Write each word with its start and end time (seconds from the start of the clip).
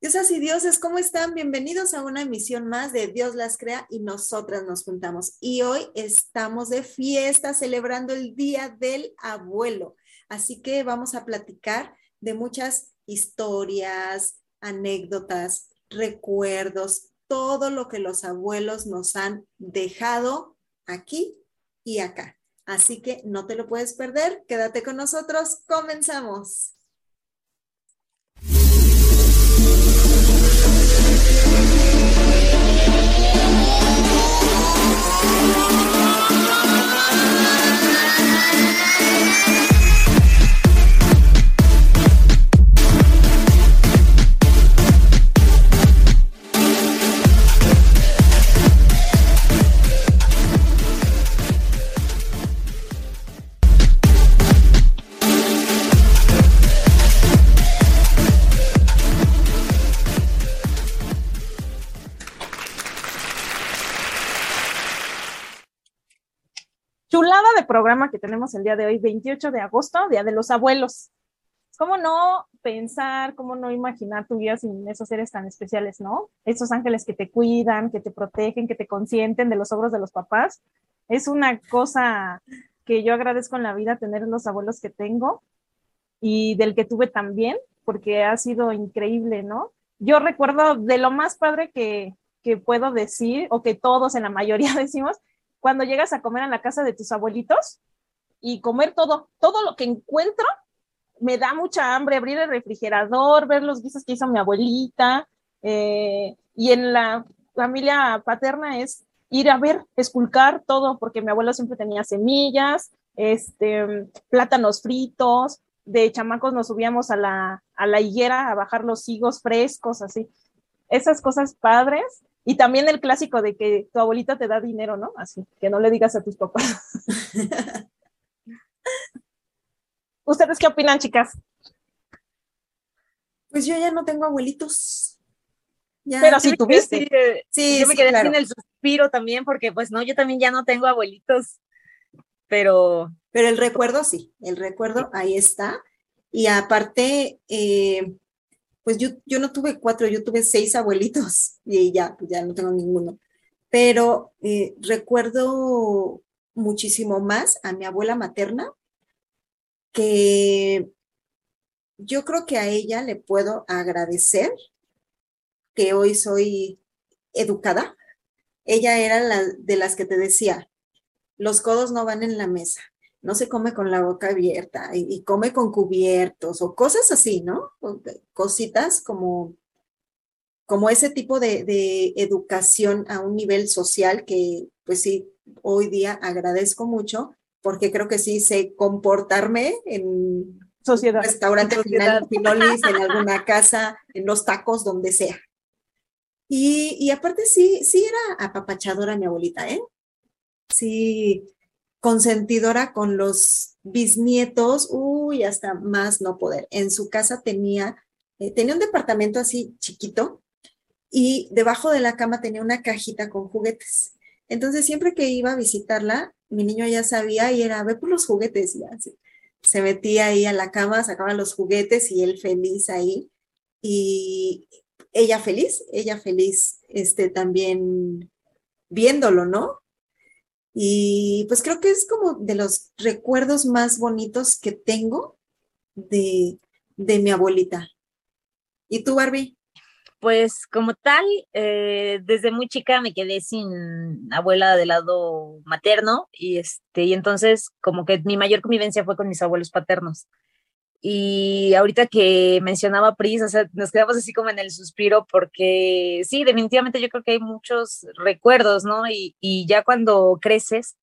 Diosas 0.00 0.30
y 0.30 0.38
dioses, 0.38 0.78
¿cómo 0.78 0.98
están? 0.98 1.34
Bienvenidos 1.34 1.92
a 1.92 2.04
una 2.04 2.22
emisión 2.22 2.68
más 2.68 2.92
de 2.92 3.08
Dios 3.08 3.34
las 3.34 3.58
crea 3.58 3.84
y 3.90 3.98
nosotras 3.98 4.62
nos 4.62 4.84
juntamos. 4.84 5.36
Y 5.40 5.62
hoy 5.62 5.88
estamos 5.96 6.68
de 6.68 6.84
fiesta 6.84 7.52
celebrando 7.52 8.14
el 8.14 8.36
Día 8.36 8.76
del 8.78 9.12
Abuelo. 9.18 9.96
Así 10.28 10.62
que 10.62 10.84
vamos 10.84 11.16
a 11.16 11.24
platicar 11.24 11.96
de 12.20 12.34
muchas 12.34 12.92
historias, 13.06 14.40
anécdotas, 14.60 15.68
recuerdos, 15.90 17.08
todo 17.26 17.68
lo 17.70 17.88
que 17.88 17.98
los 17.98 18.22
abuelos 18.22 18.86
nos 18.86 19.16
han 19.16 19.48
dejado 19.58 20.56
aquí 20.86 21.36
y 21.82 21.98
acá. 21.98 22.36
Así 22.66 23.02
que 23.02 23.20
no 23.24 23.48
te 23.48 23.56
lo 23.56 23.66
puedes 23.66 23.94
perder. 23.94 24.44
Quédate 24.46 24.84
con 24.84 24.96
nosotros. 24.96 25.58
Comenzamos. 25.66 26.77
De 67.10 67.64
programa 67.66 68.10
que 68.10 68.18
tenemos 68.18 68.54
el 68.54 68.64
día 68.64 68.76
de 68.76 68.86
hoy, 68.86 68.98
28 68.98 69.50
de 69.50 69.60
agosto, 69.60 70.08
Día 70.10 70.24
de 70.24 70.32
los 70.32 70.50
Abuelos. 70.50 71.10
¿Cómo 71.78 71.96
no 71.96 72.46
pensar, 72.60 73.34
cómo 73.34 73.54
no 73.56 73.70
imaginar 73.70 74.26
tu 74.26 74.36
vida 74.36 74.56
sin 74.56 74.86
esos 74.88 75.08
seres 75.08 75.30
tan 75.30 75.46
especiales, 75.46 76.00
no? 76.00 76.28
Esos 76.44 76.72
ángeles 76.72 77.04
que 77.04 77.14
te 77.14 77.30
cuidan, 77.30 77.90
que 77.90 78.00
te 78.00 78.10
protegen, 78.10 78.66
que 78.66 78.74
te 78.74 78.86
consienten 78.86 79.48
de 79.48 79.56
los 79.56 79.72
obros 79.72 79.92
de 79.92 80.00
los 80.00 80.10
papás. 80.10 80.60
Es 81.08 81.28
una 81.28 81.60
cosa 81.60 82.42
que 82.84 83.02
yo 83.02 83.14
agradezco 83.14 83.56
en 83.56 83.62
la 83.62 83.74
vida 83.74 83.96
tener 83.96 84.22
los 84.22 84.46
abuelos 84.46 84.80
que 84.80 84.90
tengo 84.90 85.42
y 86.20 86.56
del 86.56 86.74
que 86.74 86.84
tuve 86.84 87.06
también, 87.06 87.56
porque 87.84 88.24
ha 88.24 88.36
sido 88.36 88.72
increíble, 88.72 89.42
¿no? 89.42 89.72
Yo 89.98 90.18
recuerdo 90.18 90.74
de 90.74 90.98
lo 90.98 91.10
más 91.10 91.36
padre 91.36 91.70
que, 91.70 92.14
que 92.42 92.56
puedo 92.56 92.90
decir, 92.92 93.46
o 93.50 93.62
que 93.62 93.74
todos 93.74 94.14
en 94.14 94.24
la 94.24 94.30
mayoría 94.30 94.74
decimos, 94.76 95.16
cuando 95.60 95.84
llegas 95.84 96.12
a 96.12 96.22
comer 96.22 96.44
en 96.44 96.50
la 96.50 96.62
casa 96.62 96.82
de 96.82 96.92
tus 96.92 97.10
abuelitos 97.12 97.80
y 98.40 98.60
comer 98.60 98.94
todo, 98.94 99.30
todo 99.40 99.62
lo 99.62 99.76
que 99.76 99.84
encuentro, 99.84 100.46
me 101.20 101.38
da 101.38 101.54
mucha 101.54 101.96
hambre 101.96 102.16
abrir 102.16 102.38
el 102.38 102.48
refrigerador, 102.48 103.46
ver 103.46 103.62
los 103.62 103.82
guisos 103.82 104.04
que 104.04 104.12
hizo 104.12 104.26
mi 104.28 104.38
abuelita. 104.38 105.28
Eh, 105.62 106.36
y 106.54 106.72
en 106.72 106.92
la 106.92 107.24
familia 107.54 108.22
paterna 108.24 108.78
es 108.78 109.04
ir 109.30 109.50
a 109.50 109.58
ver, 109.58 109.84
esculcar 109.96 110.62
todo, 110.66 110.98
porque 110.98 111.22
mi 111.22 111.30
abuelo 111.30 111.52
siempre 111.52 111.76
tenía 111.76 112.04
semillas, 112.04 112.92
este, 113.16 114.06
plátanos 114.30 114.80
fritos, 114.80 115.60
de 115.84 116.12
chamacos 116.12 116.52
nos 116.52 116.68
subíamos 116.68 117.10
a 117.10 117.16
la, 117.16 117.62
a 117.74 117.86
la 117.86 118.00
higuera 118.00 118.50
a 118.50 118.54
bajar 118.54 118.84
los 118.84 119.08
higos 119.08 119.40
frescos, 119.40 120.02
así. 120.02 120.28
Esas 120.88 121.20
cosas 121.20 121.54
padres 121.54 122.04
y 122.48 122.56
también 122.56 122.88
el 122.88 122.98
clásico 122.98 123.42
de 123.42 123.54
que 123.56 123.90
tu 123.92 124.00
abuelita 124.00 124.38
te 124.38 124.48
da 124.48 124.58
dinero, 124.58 124.96
¿no? 124.96 125.12
Así, 125.18 125.44
que 125.60 125.68
no 125.68 125.80
le 125.80 125.90
digas 125.90 126.16
a 126.16 126.24
tus 126.24 126.34
papás. 126.34 126.80
¿Ustedes 130.24 130.58
qué 130.58 130.66
opinan, 130.66 130.98
chicas? 130.98 131.38
Pues 133.50 133.66
yo 133.66 133.78
ya 133.78 133.90
no 133.90 134.06
tengo 134.06 134.24
abuelitos. 134.24 135.18
Pero 136.06 136.40
si 136.40 136.56
tuviste. 136.56 137.46
Sí, 137.50 137.80
yo 137.80 137.86
me 137.86 137.94
quedé 137.94 138.18
sin 138.18 138.34
el 138.34 138.46
suspiro 138.46 139.10
también, 139.10 139.44
porque 139.44 139.70
pues 139.70 139.90
no, 139.90 140.00
yo 140.00 140.14
también 140.14 140.40
ya 140.40 140.50
no 140.50 140.64
tengo 140.64 140.86
abuelitos. 140.86 141.60
Pero. 142.46 143.12
Pero 143.30 143.48
el 143.48 143.58
recuerdo 143.58 144.04
sí, 144.04 144.32
el 144.40 144.56
recuerdo 144.56 145.10
ahí 145.12 145.36
está. 145.36 145.82
Y 146.30 146.46
aparte, 146.46 147.40
eh, 147.46 148.14
pues 148.88 148.96
yo, 148.96 149.10
yo 149.26 149.38
no 149.38 149.52
tuve 149.52 149.78
cuatro, 149.78 150.08
yo 150.08 150.24
tuve 150.24 150.42
seis 150.42 150.74
abuelitos 150.74 151.60
y 151.66 151.92
ya, 151.92 152.16
pues 152.16 152.30
ya 152.30 152.42
no 152.42 152.54
tengo 152.54 152.70
ninguno. 152.70 153.18
Pero 153.68 154.32
eh, 154.40 154.76
recuerdo 154.80 156.22
muchísimo 156.54 157.20
más 157.20 157.60
a 157.62 157.74
mi 157.74 157.84
abuela 157.84 158.14
materna, 158.14 158.72
que 159.92 160.88
yo 161.98 162.24
creo 162.24 162.46
que 162.46 162.56
a 162.56 162.66
ella 162.66 163.02
le 163.02 163.16
puedo 163.16 163.66
agradecer 163.68 164.54
que 165.74 165.92
hoy 165.92 166.14
soy 166.14 166.80
educada. 167.34 167.94
Ella 168.64 168.98
era 169.00 169.20
la 169.20 169.42
de 169.58 169.76
las 169.76 169.96
que 169.96 170.06
te 170.06 170.16
decía, 170.16 170.70
los 171.36 171.60
codos 171.60 171.92
no 171.92 172.06
van 172.06 172.22
en 172.22 172.38
la 172.38 172.46
mesa 172.46 172.80
no 173.22 173.34
se 173.34 173.48
come 173.48 173.74
con 173.74 173.90
la 173.90 174.02
boca 174.02 174.30
abierta 174.30 174.90
y, 174.94 175.22
come 175.22 175.52
con 175.52 175.72
cubiertos 175.72 176.62
o 176.62 176.74
cosas 176.74 177.10
así, 177.10 177.40
¿no? 177.40 177.72
Cositas 178.32 179.02
como, 179.02 179.56
como 180.66 180.88
ese 180.88 181.10
tipo 181.10 181.40
de, 181.40 181.64
de, 181.64 182.14
educación 182.16 183.04
a 183.08 183.20
un 183.20 183.34
nivel 183.34 183.68
social 183.68 184.24
que 184.24 184.68
pues 184.84 185.02
sí, 185.02 185.30
hoy 185.62 185.88
día 185.88 186.12
agradezco 186.22 186.86
mucho 186.86 187.34
porque 187.60 187.90
creo 187.90 188.08
que 188.08 188.18
sí 188.18 188.40
sé 188.40 188.74
comportarme 188.76 189.74
en 189.84 190.60
sociedad, 190.82 191.22
restaurante 191.22 191.82
final, 191.82 192.26
en 192.30 192.96
alguna 193.10 193.44
casa, 193.44 193.98
en 194.14 194.24
los 194.24 194.44
tacos, 194.44 194.84
donde 194.84 195.12
sea. 195.12 195.38
Y, 196.48 196.96
y 196.98 197.10
aparte 197.10 197.44
sí, 197.44 197.84
sí 197.84 198.04
era 198.04 198.46
apapachadora 198.46 199.16
mi 199.18 199.26
abuelita, 199.26 199.68
¿eh? 199.68 199.82
Sí, 200.70 201.44
consentidora 202.08 202.94
con 202.94 203.18
los 203.18 203.76
bisnietos, 203.82 204.88
uy, 204.90 205.42
hasta 205.42 205.74
más 205.74 206.22
no 206.22 206.38
poder. 206.38 206.66
En 206.70 206.90
su 206.90 207.10
casa 207.10 207.42
tenía, 207.42 208.02
eh, 208.38 208.50
tenía 208.50 208.72
un 208.72 208.80
departamento 208.80 209.38
así 209.38 209.76
chiquito 209.78 210.42
y 211.10 211.50
debajo 211.50 211.90
de 211.90 212.00
la 212.00 212.16
cama 212.16 212.40
tenía 212.40 212.62
una 212.62 212.80
cajita 212.80 213.28
con 213.28 213.48
juguetes. 213.48 214.14
Entonces, 214.48 214.86
siempre 214.86 215.12
que 215.12 215.28
iba 215.28 215.52
a 215.52 215.56
visitarla, 215.56 216.34
mi 216.48 216.64
niño 216.64 216.86
ya 216.86 217.04
sabía 217.04 217.52
y 217.52 217.60
era, 217.60 217.84
ve 217.84 217.94
por 217.94 218.08
los 218.08 218.24
juguetes, 218.24 218.72
ya. 218.72 218.88
Se 219.60 219.82
metía 219.82 220.28
ahí 220.28 220.46
a 220.46 220.54
la 220.54 220.70
cama, 220.70 221.04
sacaba 221.04 221.34
los 221.34 221.52
juguetes 221.52 222.10
y 222.10 222.22
él 222.22 222.38
feliz 222.38 222.88
ahí. 222.88 223.30
Y 223.82 224.66
ella 225.12 225.40
feliz, 225.40 225.84
ella 225.92 226.18
feliz, 226.18 226.80
este, 226.88 227.28
también 227.28 228.30
viéndolo, 228.88 229.44
¿no? 229.44 229.82
Y 230.80 231.44
pues 231.48 231.60
creo 231.60 231.80
que 231.80 231.90
es 231.90 232.06
como 232.08 232.34
de 232.34 232.54
los 232.54 232.92
recuerdos 232.98 233.66
más 233.66 233.98
bonitos 233.98 234.56
que 234.60 234.70
tengo 234.70 235.36
de, 235.96 236.60
mi 236.96 237.32
abuelita. 237.32 237.88
¿Y 238.88 239.02
tú, 239.02 239.16
Barbie? 239.16 239.56
Pues 240.20 240.68
como 240.68 240.94
tal, 240.94 241.24
eh, 241.52 242.20
desde 242.22 242.52
muy 242.52 242.68
chica 242.68 243.00
me 243.00 243.12
quedé 243.12 243.40
sin 243.40 244.32
abuela 244.32 244.76
del 244.76 244.88
lado 244.88 245.60
materno 245.64 246.28
y 246.30 246.58
este 246.58 247.02
y 247.02 247.12
entonces 247.12 247.70
como 247.80 248.04
que 248.04 248.22
mi 248.24 248.36
mayor 248.36 248.60
convivencia 248.60 249.04
fue 249.04 249.16
con 249.16 249.26
mis 249.28 249.42
abuelos 249.42 249.72
paternos. 249.72 250.28
Y 251.00 251.74
ahorita 251.74 252.06
que 252.06 252.60
mencionaba 252.62 253.14
Pris, 253.14 253.42
o 253.42 253.48
sea, 253.48 253.68
nos 253.72 253.92
quedamos 253.92 254.16
así 254.16 254.32
como 254.32 254.50
en 254.50 254.58
el 254.58 254.70
suspiro 254.72 255.26
porque 255.30 256.22
sí, 256.24 256.42
definitivamente 256.44 257.00
yo 257.00 257.08
creo 257.08 257.22
que 257.22 257.32
hay 257.32 257.40
muchos 257.40 258.06
recuerdos, 258.16 258.84
¿no? 258.84 259.06
Y, 259.08 259.36
y 259.40 259.66
ya 259.66 259.84
cuando 259.84 260.38
creces, 260.40 260.96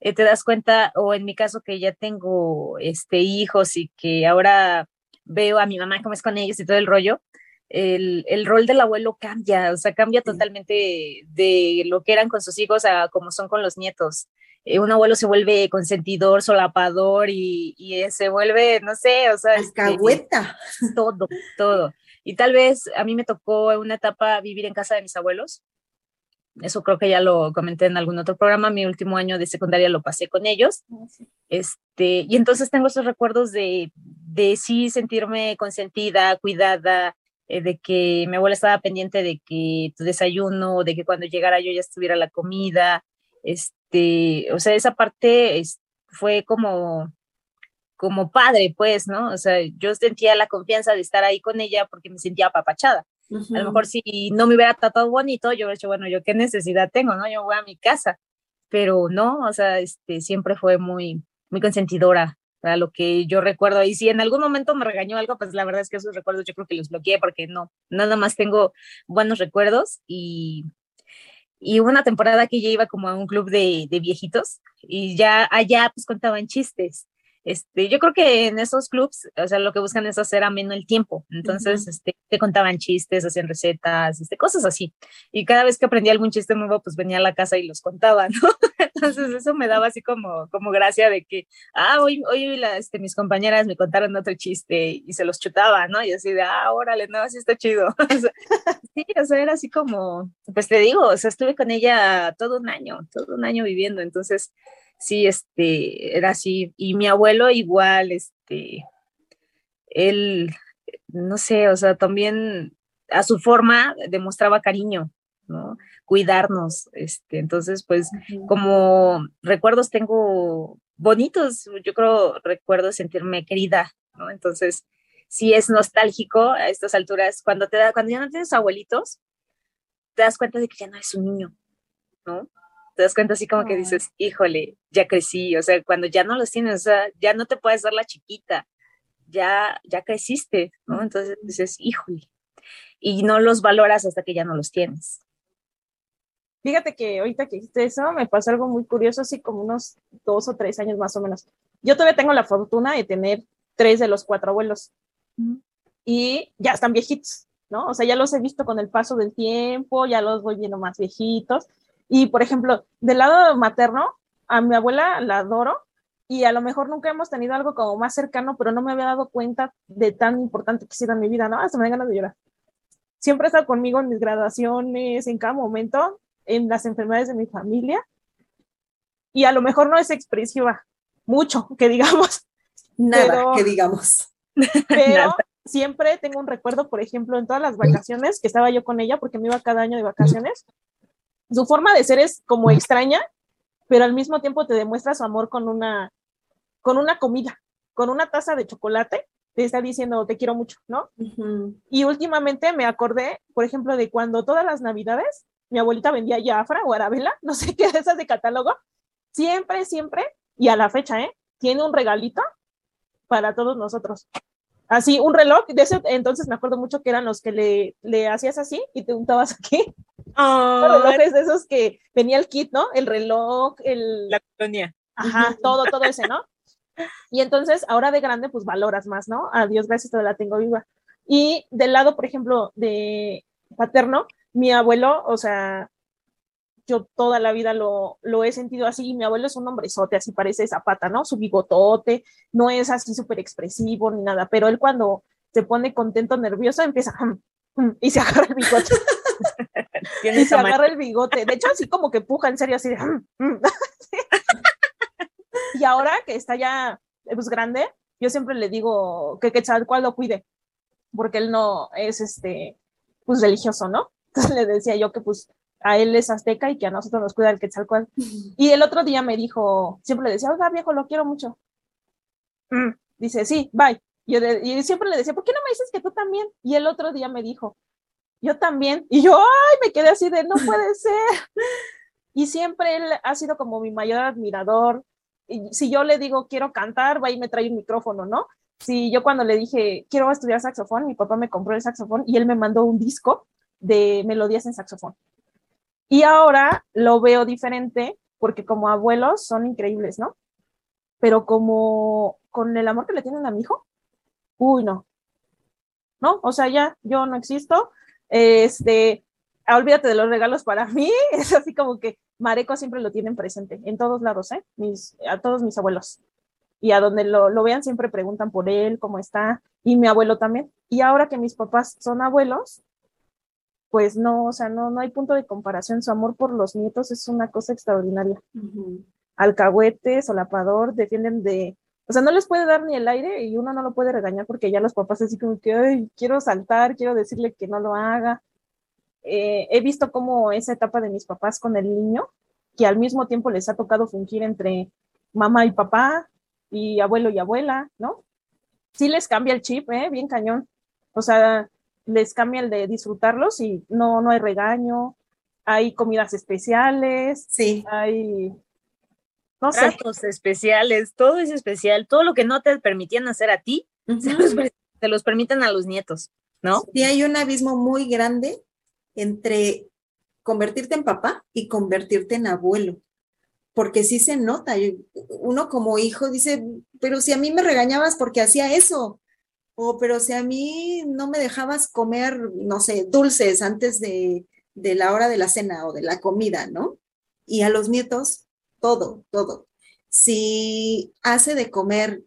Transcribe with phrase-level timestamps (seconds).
[0.00, 4.26] eh, te das cuenta, o en mi caso que ya tengo este, hijos y que
[4.26, 4.88] ahora
[5.24, 7.20] veo a mi mamá cómo es con ellos y todo el rollo,
[7.68, 12.40] el, el, rol del abuelo cambia, o sea, cambia totalmente de lo que eran con
[12.42, 14.28] sus hijos a como son con los nietos.
[14.64, 19.54] Eh, un abuelo se vuelve consentidor, solapador y, y se vuelve, no sé, o sea...
[19.54, 20.56] Alcahueta.
[20.80, 21.92] Este, todo, todo.
[22.24, 25.16] Y tal vez a mí me tocó en una etapa vivir en casa de mis
[25.16, 25.62] abuelos.
[26.60, 28.70] Eso creo que ya lo comenté en algún otro programa.
[28.70, 30.84] Mi último año de secundaria lo pasé con ellos.
[30.92, 31.06] Ah,
[31.48, 37.16] este, y entonces tengo esos recuerdos de, de sí sentirme consentida, cuidada,
[37.48, 41.60] eh, de que mi abuela estaba pendiente de que tu desayuno, de que cuando llegara
[41.60, 43.04] yo ya estuviera la comida,
[43.42, 43.74] este,
[44.52, 45.62] o sea, esa parte
[46.08, 47.12] fue como,
[47.96, 49.30] como padre, pues, ¿no?
[49.32, 53.04] O sea, yo sentía la confianza de estar ahí con ella porque me sentía apapachada.
[53.30, 56.34] A lo mejor si no me hubiera tratado bonito, yo hubiera dicho, bueno, yo qué
[56.34, 57.30] necesidad tengo, ¿no?
[57.30, 58.18] Yo voy a mi casa.
[58.68, 63.82] Pero no, o sea, este, siempre fue muy, muy consentidora para lo que yo recuerdo.
[63.84, 66.44] Y si en algún momento me regañó algo, pues la verdad es que esos recuerdos
[66.46, 68.72] yo creo que los bloqueé porque no, nada más tengo
[69.06, 70.64] buenos recuerdos y,
[71.62, 75.48] y una temporada que ya iba como a un club de, de viejitos y ya
[75.50, 77.06] allá pues contaban chistes
[77.44, 80.72] este, yo creo que en esos clubs, o sea, lo que buscan es hacer ameno
[80.74, 81.26] el tiempo.
[81.30, 84.94] Entonces, este, te contaban chistes, hacían recetas, este, cosas así.
[85.32, 87.80] Y cada vez que aprendía algún chiste nuevo, pues venía a la casa y los
[87.80, 88.40] contaba, ¿no?
[89.02, 93.14] Entonces, eso me daba así como, como gracia de que, ah, hoy, hoy este, mis
[93.14, 96.02] compañeras me contaron otro chiste y se los chutaba, ¿no?
[96.04, 97.94] Y así de, ah, órale, no, así está chido.
[98.94, 102.58] sí, o sea, era así como, pues te digo, o sea, estuve con ella todo
[102.58, 104.02] un año, todo un año viviendo.
[104.02, 104.52] Entonces,
[104.98, 106.72] sí, este, era así.
[106.76, 108.84] Y mi abuelo igual, este,
[109.88, 110.50] él,
[111.08, 112.76] no sé, o sea, también
[113.10, 115.10] a su forma demostraba cariño,
[115.46, 115.76] ¿no?
[116.04, 118.10] Cuidarnos, este, entonces, pues,
[118.48, 124.30] como recuerdos tengo bonitos, yo creo, recuerdo sentirme querida, ¿no?
[124.30, 124.84] Entonces,
[125.28, 129.20] sí es nostálgico a estas alturas, cuando te da, cuando ya no tienes abuelitos,
[130.14, 131.54] te das cuenta de que ya no eres un niño,
[132.26, 132.48] ¿no?
[132.94, 136.36] te das cuenta así como que dices, híjole, ya crecí, o sea, cuando ya no
[136.36, 138.68] los tienes, o sea, ya no te puedes dar la chiquita,
[139.28, 141.02] ya, ya creciste, ¿no?
[141.02, 142.28] Entonces dices, híjole,
[143.00, 145.22] y no los valoras hasta que ya no los tienes.
[146.62, 150.48] Fíjate que ahorita que dijiste eso, me pasó algo muy curioso, así como unos dos
[150.48, 151.46] o tres años más o menos.
[151.82, 153.42] Yo todavía tengo la fortuna de tener
[153.74, 154.92] tres de los cuatro abuelos
[156.04, 157.86] y ya están viejitos, ¿no?
[157.86, 160.78] O sea, ya los he visto con el paso del tiempo, ya los voy viendo
[160.78, 161.66] más viejitos
[162.08, 164.14] y, por ejemplo, del lado materno,
[164.46, 165.78] a mi abuela la adoro
[166.28, 169.06] y a lo mejor nunca hemos tenido algo como más cercano, pero no me había
[169.06, 171.58] dado cuenta de tan importante que sido en mi vida, ¿no?
[171.58, 172.34] Hasta me da ganas de llorar.
[173.18, 177.46] Siempre ha estado conmigo en mis graduaciones, en cada momento, en las enfermedades de mi
[177.46, 178.06] familia.
[179.32, 180.84] Y a lo mejor no es expresiva
[181.24, 182.46] mucho, que digamos.
[182.96, 184.32] Nada, que digamos.
[184.88, 185.34] Pero
[185.64, 189.18] siempre tengo un recuerdo, por ejemplo, en todas las vacaciones que estaba yo con ella,
[189.18, 190.66] porque me iba cada año de vacaciones,
[191.50, 193.20] su forma de ser es como extraña,
[193.88, 196.12] pero al mismo tiempo te demuestra su amor con una,
[196.80, 197.60] con una comida,
[197.94, 201.10] con una taza de chocolate, te está diciendo te quiero mucho, ¿no?
[201.90, 206.82] Y últimamente me acordé, por ejemplo, de cuando todas las navidades mi abuelita vendía Jafra
[206.84, 208.76] o Arabella, no sé qué, de esas de catálogo,
[209.32, 210.24] siempre, siempre,
[210.56, 211.36] y a la fecha, ¿eh?
[211.58, 212.42] Tiene un regalito
[213.26, 214.28] para todos nosotros.
[214.88, 218.28] Así, un reloj, de ese entonces me acuerdo mucho que eran los que le, le
[218.28, 219.94] hacías así y te untabas aquí
[220.36, 222.86] Oh, relojes de esos que venía el kit, ¿no?
[222.94, 224.28] El reloj, el...
[224.30, 224.94] La colonia.
[225.14, 226.44] Ajá, todo, todo ese, ¿no?
[227.30, 229.48] Y entonces, ahora de grande, pues valoras más, ¿no?
[229.52, 230.86] Adiós, gracias, toda la tengo viva.
[231.26, 233.46] Y del lado, por ejemplo, de
[233.76, 235.90] paterno, mi abuelo, o sea,
[236.86, 239.14] yo toda la vida lo, lo he sentido así.
[239.14, 241.24] Mi abuelo es un hombrezote, así parece zapata, ¿no?
[241.24, 246.36] Su bigotote, no es así súper expresivo ni nada, pero él cuando se pone contento,
[246.36, 247.12] nervioso, empieza
[248.00, 248.94] y se agarra el bigote.
[250.24, 251.44] y se agarra el bigote.
[251.44, 252.96] De hecho, así como que puja en serio, así de.
[252.96, 253.60] Mm, mm".
[255.80, 257.88] y ahora que está ya pues, grande,
[258.20, 259.52] yo siempre le digo que
[259.86, 260.44] cual lo cuide,
[261.14, 262.78] porque él no es este,
[263.24, 264.10] pues religioso, ¿no?
[264.34, 267.34] Entonces le decía yo que pues a él es azteca y que a nosotros nos
[267.34, 268.10] cuida el Quetzalcoatl.
[268.56, 271.58] Y el otro día me dijo, siempre le decía, oiga viejo, lo quiero mucho.
[272.70, 274.00] Mm, dice, sí, bye.
[274.24, 276.46] Yo y siempre le decía, ¿por qué no me dices que tú también?
[276.62, 277.76] Y el otro día me dijo,
[278.40, 279.06] yo también.
[279.10, 281.12] Y yo, ay, me quedé así de, no puede ser.
[282.32, 285.04] Y siempre él ha sido como mi mayor admirador.
[285.48, 288.46] Y si yo le digo, quiero cantar, va y me trae un micrófono, ¿no?
[288.78, 292.36] Si yo cuando le dije, quiero estudiar saxofón, mi papá me compró el saxofón y
[292.36, 293.46] él me mandó un disco
[293.82, 295.14] de melodías en saxofón.
[296.08, 300.36] Y ahora lo veo diferente porque como abuelos son increíbles, ¿no?
[301.18, 303.86] Pero como con el amor que le tienen a mi hijo,
[304.58, 305.06] uy, no.
[306.20, 307.90] No, o sea, ya yo no existo,
[308.28, 309.24] este,
[309.66, 313.80] olvídate de los regalos para mí, es así como que Mareco siempre lo tienen presente,
[313.84, 314.64] en todos lados, ¿eh?
[314.76, 316.20] Mis, a todos mis abuelos.
[316.80, 320.38] Y a donde lo, lo vean siempre preguntan por él, cómo está, y mi abuelo
[320.38, 320.70] también.
[320.88, 322.82] Y ahora que mis papás son abuelos,
[323.92, 326.02] pues no, o sea, no, no hay punto de comparación.
[326.02, 328.40] Su amor por los nietos es una cosa extraordinaria.
[329.36, 333.74] Alcahuete, solapador, defienden de O sea, no les puede dar ni el aire y uno
[333.74, 337.14] no lo puede regañar porque ya los papás así como que, ay, quiero saltar, quiero
[337.14, 338.42] decirle que no lo haga.
[339.24, 342.28] Eh, he visto cómo esa etapa de mis papás con el niño,
[342.78, 344.90] que al mismo tiempo les ha tocado fungir entre
[345.34, 346.30] mamá y papá
[346.70, 348.24] y abuelo y abuela, ¿no?
[348.94, 350.08] Sí les cambia el chip, ¿eh?
[350.08, 350.66] Bien cañón.
[351.12, 351.68] O sea,
[352.06, 355.16] les cambia el de disfrutarlos y no, no hay regaño,
[355.64, 357.84] hay comidas especiales, Sí.
[357.90, 358.52] hay,
[359.60, 362.06] no sé, Tratos especiales, todo es especial.
[362.08, 363.86] Todo lo que no te permitían hacer a ti,
[364.20, 366.30] se los, per- se los permiten a los nietos,
[366.62, 366.82] ¿no?
[366.92, 368.62] Sí, hay un abismo muy grande
[369.14, 369.86] entre
[370.42, 372.96] convertirte en papá y convertirte en abuelo,
[373.74, 374.76] porque sí se nota.
[374.76, 374.94] Yo-
[375.40, 376.64] Uno como hijo dice,
[377.00, 379.20] pero si a mí me regañabas porque hacía eso,
[379.84, 384.94] o pero si a mí no me dejabas comer, no sé, dulces antes de, de
[384.94, 386.98] la hora de la cena o de la comida, ¿no?
[387.46, 388.46] Y a los nietos,
[388.80, 389.66] todo, todo.
[390.08, 392.22] Si hace de comer,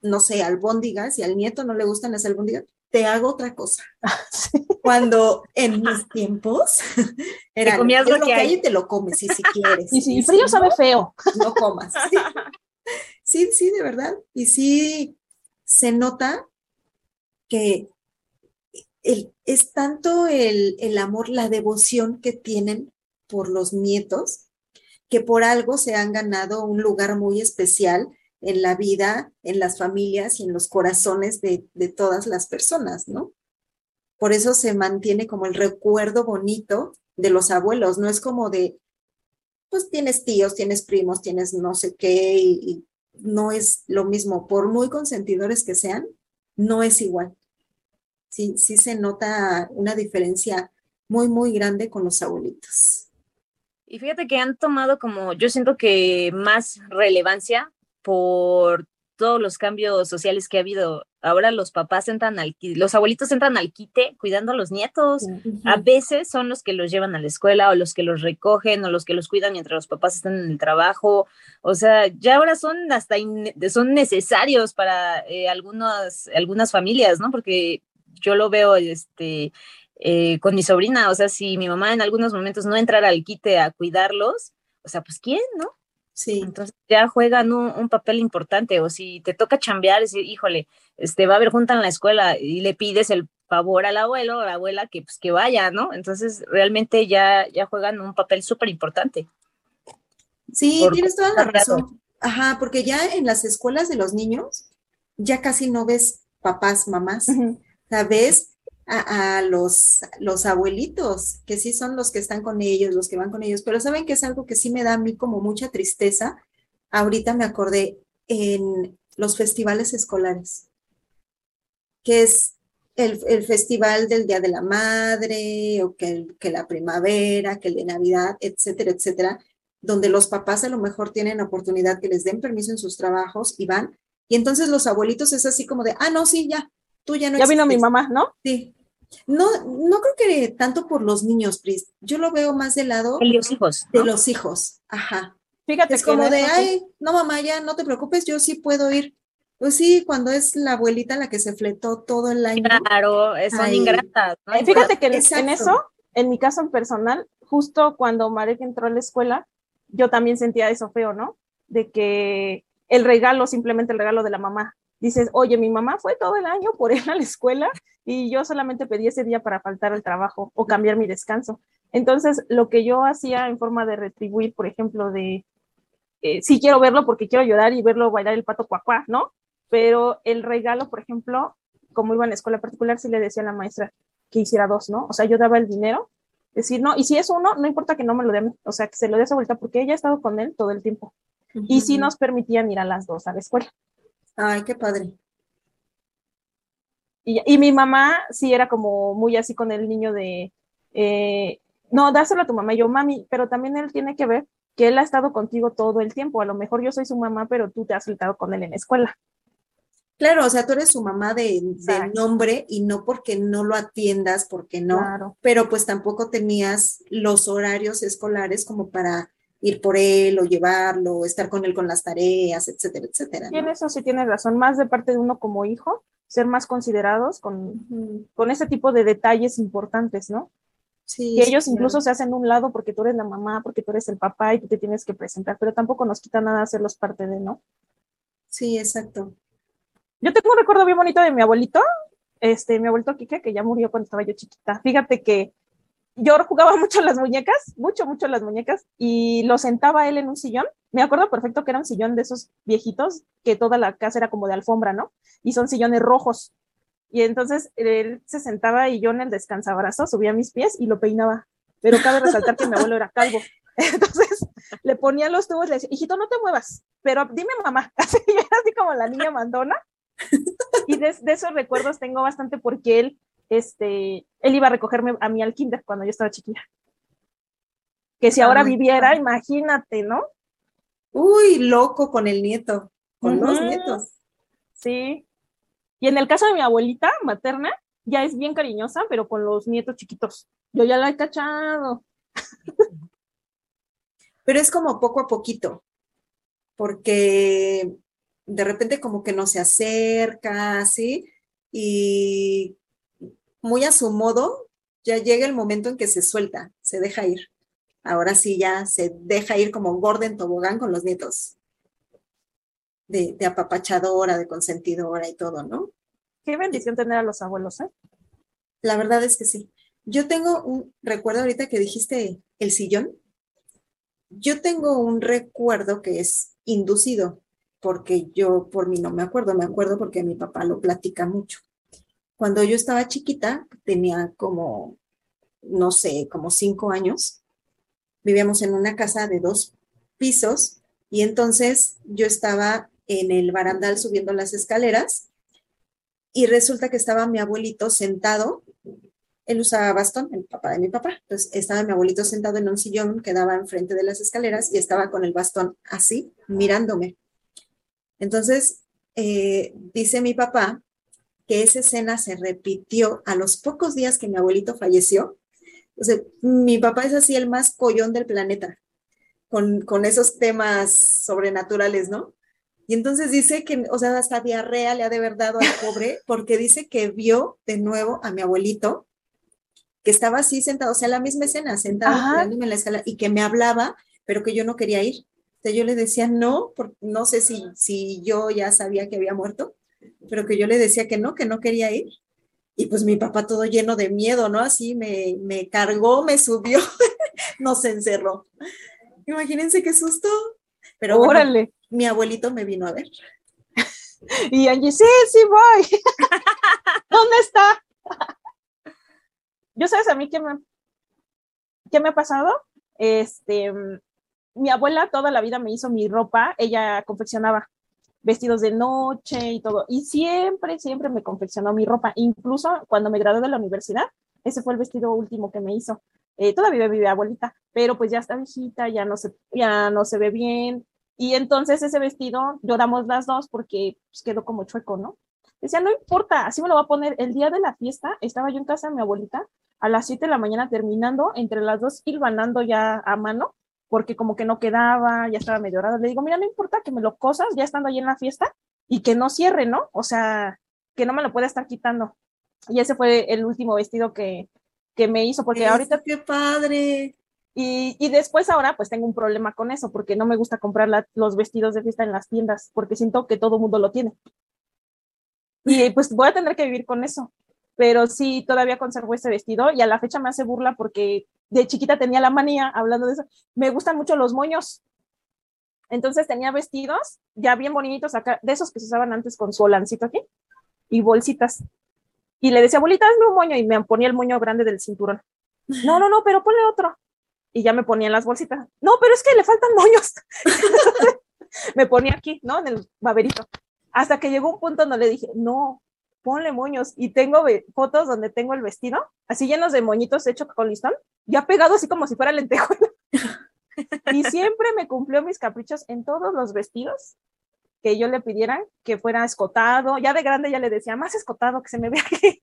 [0.00, 3.84] no sé, albóndigas y al nieto no le gustan las albóndigas, te hago otra cosa.
[4.82, 6.78] Cuando en mis tiempos
[7.54, 8.54] era comías "Es lo que hay".
[8.54, 9.86] y te lo comes, y si quieres.
[9.92, 11.14] y si y frío si sabe no, feo.
[11.36, 11.92] no comas.
[12.10, 12.16] Sí.
[13.22, 14.14] sí, sí, de verdad.
[14.32, 15.19] Y sí
[15.70, 16.48] se nota
[17.48, 17.88] que
[19.44, 22.92] es tanto el, amor, la devoción que tienen
[23.28, 24.48] por los nietos,
[25.08, 28.08] que por algo se han ganado un lugar muy especial
[28.40, 31.64] en la vida, en las familias y en los corazones de,
[31.96, 33.32] todas las personas, ¿no?
[34.18, 38.76] Por eso se mantiene como el recuerdo bonito de los abuelos, no es como de,
[39.68, 44.68] pues tienes tíos, tienes primos, tienes no sé qué, y no es lo mismo, por
[44.68, 46.06] muy consentidores que sean,
[46.56, 47.34] no es igual.
[48.28, 50.70] Sí, sí se nota una diferencia
[51.08, 53.08] muy, muy grande con los abuelitos.
[53.86, 58.86] Y fíjate que han tomado como, yo siento que más relevancia por
[59.20, 61.06] todos los cambios sociales que ha habido.
[61.20, 65.26] Ahora los papás entran al, los abuelitos entran al quite cuidando a los nietos.
[65.64, 68.82] A veces son los que los llevan a la escuela o los que los recogen
[68.82, 71.28] o los que los cuidan mientras los papás están en el trabajo.
[71.60, 73.16] O sea, ya ahora son hasta
[73.68, 77.30] son necesarios para eh, algunas, algunas familias, ¿no?
[77.30, 77.82] Porque
[78.22, 79.52] yo lo veo este,
[79.96, 83.22] eh, con mi sobrina, o sea, si mi mamá en algunos momentos no entrara al
[83.22, 85.76] quite a cuidarlos, o sea, pues ¿quién, no?
[86.20, 90.68] Sí, Entonces ya juegan un, un papel importante, o si te toca chambear, decir, híjole,
[90.98, 94.36] este, va a haber junta en la escuela y le pides el favor al abuelo
[94.36, 95.94] o a la abuela que pues que vaya, ¿no?
[95.94, 99.28] Entonces realmente ya, ya juegan un papel súper importante.
[100.52, 102.00] sí, Por tienes toda la razón.
[102.20, 104.66] Ajá, porque ya en las escuelas de los niños,
[105.16, 107.28] ya casi no ves papás, mamás.
[107.28, 107.58] Ujú.
[107.62, 108.50] O sea, ves
[108.90, 113.16] a, a los, los abuelitos, que sí son los que están con ellos, los que
[113.16, 115.40] van con ellos, pero saben que es algo que sí me da a mí como
[115.40, 116.36] mucha tristeza.
[116.90, 120.68] Ahorita me acordé en los festivales escolares,
[122.04, 122.54] que es
[122.96, 127.68] el, el festival del Día de la Madre, o que, el- que la primavera, que
[127.68, 129.38] el de Navidad, etcétera, etcétera,
[129.80, 133.54] donde los papás a lo mejor tienen oportunidad que les den permiso en sus trabajos
[133.58, 136.70] y van, y entonces los abuelitos es así como de, ah, no, sí, ya,
[137.04, 137.80] tú ya no Ya vino mi existes".
[137.90, 138.34] mamá, ¿no?
[138.44, 138.74] Sí.
[139.26, 141.92] No, no creo que tanto por los niños, Pris.
[142.00, 144.80] Yo lo veo más del lado Y los hijos, de los hijos.
[144.88, 145.36] Ajá.
[145.66, 148.90] Fíjate Es que como de, ay, no, mamá, ya no te preocupes, yo sí puedo
[148.90, 149.14] ir.
[149.58, 152.62] Pues sí, cuando es la abuelita la que se fletó todo el año.
[152.62, 153.76] Claro, son Ay.
[153.76, 154.54] ingratas, ¿no?
[154.54, 158.90] Eh, Fíjate que en- eso, en mi caso en personal, justo cuando Marek entró a
[158.90, 159.46] la escuela,
[159.88, 161.36] yo también sentía eso feo, ¿no?
[161.68, 164.76] De que el regalo, simplemente el regalo de la mamá.
[165.00, 167.70] Dices, oye, mi mamá fue todo el año por él a la escuela
[168.04, 171.60] y yo solamente pedí ese día para faltar al trabajo o cambiar mi descanso.
[171.92, 175.44] Entonces, lo que yo hacía en forma de retribuir, por ejemplo, de
[176.22, 179.32] eh, sí quiero verlo porque quiero llorar y verlo bailar el pato cuacuá, ¿no?
[179.70, 181.56] Pero el regalo, por ejemplo,
[181.92, 183.92] como iba en la escuela particular, sí le decía a la maestra
[184.30, 185.06] que hiciera dos, ¿no?
[185.08, 186.10] O sea, yo daba el dinero,
[186.54, 188.88] decir, no, y si es uno, no importa que no me lo mí, o sea,
[188.88, 190.82] que se lo dé a su vuelta porque ella ha estado con él todo el
[190.82, 191.12] tiempo.
[191.54, 192.02] Y sí Ujú.
[192.02, 193.66] nos permitían ir a las dos a la escuela.
[194.40, 195.12] Ay, qué padre.
[197.24, 200.52] Y, y mi mamá sí era como muy así con el niño de,
[200.92, 202.74] eh, no, dáselo a tu mamá.
[202.74, 206.00] Y yo, mami, pero también él tiene que ver que él ha estado contigo todo
[206.00, 206.40] el tiempo.
[206.40, 208.70] A lo mejor yo soy su mamá, pero tú te has soltado con él en
[208.70, 209.18] la escuela.
[210.16, 211.62] Claro, o sea, tú eres su mamá de,
[212.14, 215.36] nombre y no porque no lo atiendas, porque no, Claro.
[215.40, 219.30] pero pues tampoco tenías los horarios escolares como para
[219.60, 223.48] ir por él o llevarlo, o estar con él con las tareas, etcétera, etcétera.
[223.52, 223.70] Y en ¿no?
[223.70, 227.86] eso sí tienes razón, más de parte de uno como hijo, ser más considerados con,
[228.34, 230.50] con ese tipo de detalles importantes, ¿no?
[231.04, 231.74] Sí, que sí, ellos claro.
[231.74, 234.54] incluso se hacen un lado porque tú eres la mamá, porque tú eres el papá
[234.54, 237.60] y tú te tienes que presentar, pero tampoco nos quita nada hacerlos parte de, ¿no?
[238.48, 239.34] Sí, exacto.
[240.20, 241.80] Yo tengo un recuerdo bien bonito de mi abuelito,
[242.40, 244.80] este, mi abuelito Quique, que ya murió cuando estaba yo chiquita.
[244.80, 245.52] Fíjate que
[246.20, 250.36] yo jugaba mucho las muñecas, mucho, mucho las muñecas, y lo sentaba él en un
[250.36, 250.66] sillón.
[250.92, 254.30] Me acuerdo perfecto que era un sillón de esos viejitos, que toda la casa era
[254.30, 255.12] como de alfombra, ¿no?
[255.42, 256.52] Y son sillones rojos.
[257.10, 261.00] Y entonces él se sentaba y yo en el descansabrazo subía mis pies y lo
[261.00, 261.46] peinaba.
[261.80, 263.38] Pero cabe resaltar que mi abuelo era calvo.
[263.76, 264.46] Entonces
[264.82, 267.92] le ponía los tubos y le decía, hijito, no te muevas, pero dime mamá.
[267.96, 269.76] Así, así como la niña mandona.
[270.86, 275.42] Y de, esos recuerdos tengo bastante porque él, este, él iba a recogerme a mí
[275.42, 276.62] al kinder cuando yo estaba chiquilla.
[278.18, 280.24] Que si ahora viviera, imagínate, ¿no?
[281.12, 283.46] Uy, loco con el nieto, con uh -huh.
[283.46, 284.08] los nietos.
[284.74, 285.26] Sí.
[285.98, 287.70] Y en el caso de mi abuelita materna,
[288.04, 290.48] ya es bien cariñosa, pero con los nietos chiquitos.
[290.72, 292.04] Yo ya la he cachado.
[294.44, 295.84] Pero es como poco a poquito,
[296.76, 297.94] porque
[298.46, 301.30] de repente como que no se acerca, ¿sí?
[301.70, 302.76] Y
[303.62, 304.68] muy a su modo,
[305.04, 307.48] ya llega el momento en que se suelta, se deja ir.
[308.02, 311.56] Ahora sí ya se deja ir como Gordon Tobogán con los nietos.
[313.06, 315.90] De, de, apapachadora, de consentidora y todo, ¿no?
[316.44, 317.90] Qué bendición tener a los abuelos, ¿eh?
[318.82, 319.68] La verdad es que sí.
[320.04, 323.16] Yo tengo un recuerdo ahorita que dijiste el sillón.
[324.30, 327.42] Yo tengo un recuerdo que es inducido,
[327.80, 331.60] porque yo por mí no me acuerdo, me acuerdo porque mi papá lo platica mucho.
[332.40, 334.96] Cuando yo estaba chiquita, tenía como,
[335.60, 337.42] no sé, como cinco años,
[338.22, 339.74] vivíamos en una casa de dos
[340.16, 340.78] pisos
[341.10, 345.28] y entonces yo estaba en el barandal subiendo las escaleras
[346.32, 348.62] y resulta que estaba mi abuelito sentado,
[349.44, 352.78] él usaba bastón, el papá de mi papá, entonces estaba mi abuelito sentado en un
[352.78, 357.18] sillón que daba enfrente de las escaleras y estaba con el bastón así, mirándome.
[358.18, 358.80] Entonces,
[359.14, 360.82] eh, dice mi papá
[361.50, 365.36] que esa escena se repitió a los pocos días que mi abuelito falleció.
[365.96, 368.78] O sea, mi papá es así el más collón del planeta,
[369.48, 372.34] con, con esos temas sobrenaturales, ¿no?
[372.86, 376.20] Y entonces dice que, o sea, hasta diarrea le ha de haber dado al pobre,
[376.24, 379.08] porque dice que vio de nuevo a mi abuelito,
[380.04, 383.28] que estaba así sentado, o sea, la misma escena, sentado en la escala, y que
[383.28, 385.26] me hablaba, pero que yo no quería ir.
[385.56, 389.34] Entonces yo le decía no, porque no sé si, si yo ya sabía que había
[389.34, 389.74] muerto,
[390.28, 392.08] pero que yo le decía que no, que no quería ir.
[392.76, 394.60] Y pues mi papá todo lleno de miedo, ¿no?
[394.60, 396.78] Así me, me cargó, me subió,
[397.58, 398.46] nos encerró.
[399.26, 400.28] Imagínense qué susto.
[400.98, 401.72] Pero Órale.
[401.88, 403.06] Mi abuelito me vino a ver.
[404.50, 405.82] Y Angie, sí, sí voy.
[407.10, 407.82] ¿Dónde está?
[409.74, 410.58] Yo sabes a mí qué me,
[411.90, 412.52] qué me ha pasado.
[412.98, 413.72] Este,
[414.54, 417.70] mi abuela toda la vida me hizo mi ropa, ella confeccionaba
[418.22, 423.18] vestidos de noche y todo, y siempre, siempre me confeccionó mi ropa, incluso cuando me
[423.18, 424.04] gradué de la universidad,
[424.44, 426.02] ese fue el vestido último que me hizo.
[426.36, 430.16] Eh, todavía vive abuelita, pero pues ya está viejita, ya no se, ya no se
[430.16, 430.86] ve bien,
[431.20, 435.18] y entonces ese vestido lloramos las dos porque pues, quedó como chueco, ¿no?
[435.60, 437.14] Decía, no importa, así me lo va a poner.
[437.18, 439.46] El día de la fiesta estaba yo en casa de mi abuelita
[439.80, 443.54] a las 7 de la mañana terminando, entre las dos hilvanando ya a mano,
[443.90, 445.98] porque como que no quedaba, ya estaba medio dorado.
[445.98, 448.54] Le digo, mira, no importa que me lo cosas ya estando ahí en la fiesta
[448.88, 449.90] y que no cierre, ¿no?
[449.92, 450.60] O sea,
[450.94, 452.16] que no me lo pueda estar quitando.
[452.68, 454.48] Y ese fue el último vestido que,
[454.94, 456.02] que me hizo, porque Eso, ahorita...
[456.04, 457.16] ¡Qué padre!
[457.52, 460.88] Y, y, después ahora pues tengo un problema con eso, porque no me gusta comprar
[460.88, 463.90] la, los vestidos de fiesta en las tiendas, porque siento que todo el mundo lo
[463.90, 464.12] tiene.
[465.64, 467.32] Y pues voy a tener que vivir con eso.
[467.74, 471.66] Pero sí, todavía conservo ese vestido y a la fecha me hace burla porque de
[471.66, 474.82] chiquita tenía la manía, hablando de eso, me gustan mucho los moños.
[475.88, 479.64] Entonces tenía vestidos ya bien bonitos acá, de esos que se usaban antes con su
[479.64, 480.22] olancito aquí
[480.88, 481.64] y bolsitas.
[482.40, 485.20] Y le decía, abuelita, hazme un moño y me ponía el moño grande del cinturón.
[485.84, 486.96] No, no, no, pero ponle otro
[487.52, 488.66] y ya me ponía en las bolsitas.
[488.80, 490.14] No, pero es que le faltan moños.
[491.74, 492.60] me ponía aquí, ¿no?
[492.60, 493.46] En el baberito.
[493.92, 495.82] Hasta que llegó un punto donde le dije, no,
[496.22, 496.92] ponle moños.
[496.96, 500.94] Y tengo fotos donde tengo el vestido, así llenos de moñitos hechos con listón,
[501.26, 502.88] ya pegado así como si fuera lentejuela.
[504.12, 507.16] y siempre me cumplió mis caprichos en todos los vestidos
[507.82, 509.98] que yo le pidiera que fuera escotado.
[509.98, 512.42] Ya de grande ya le decía, más escotado, que se me vea aquí.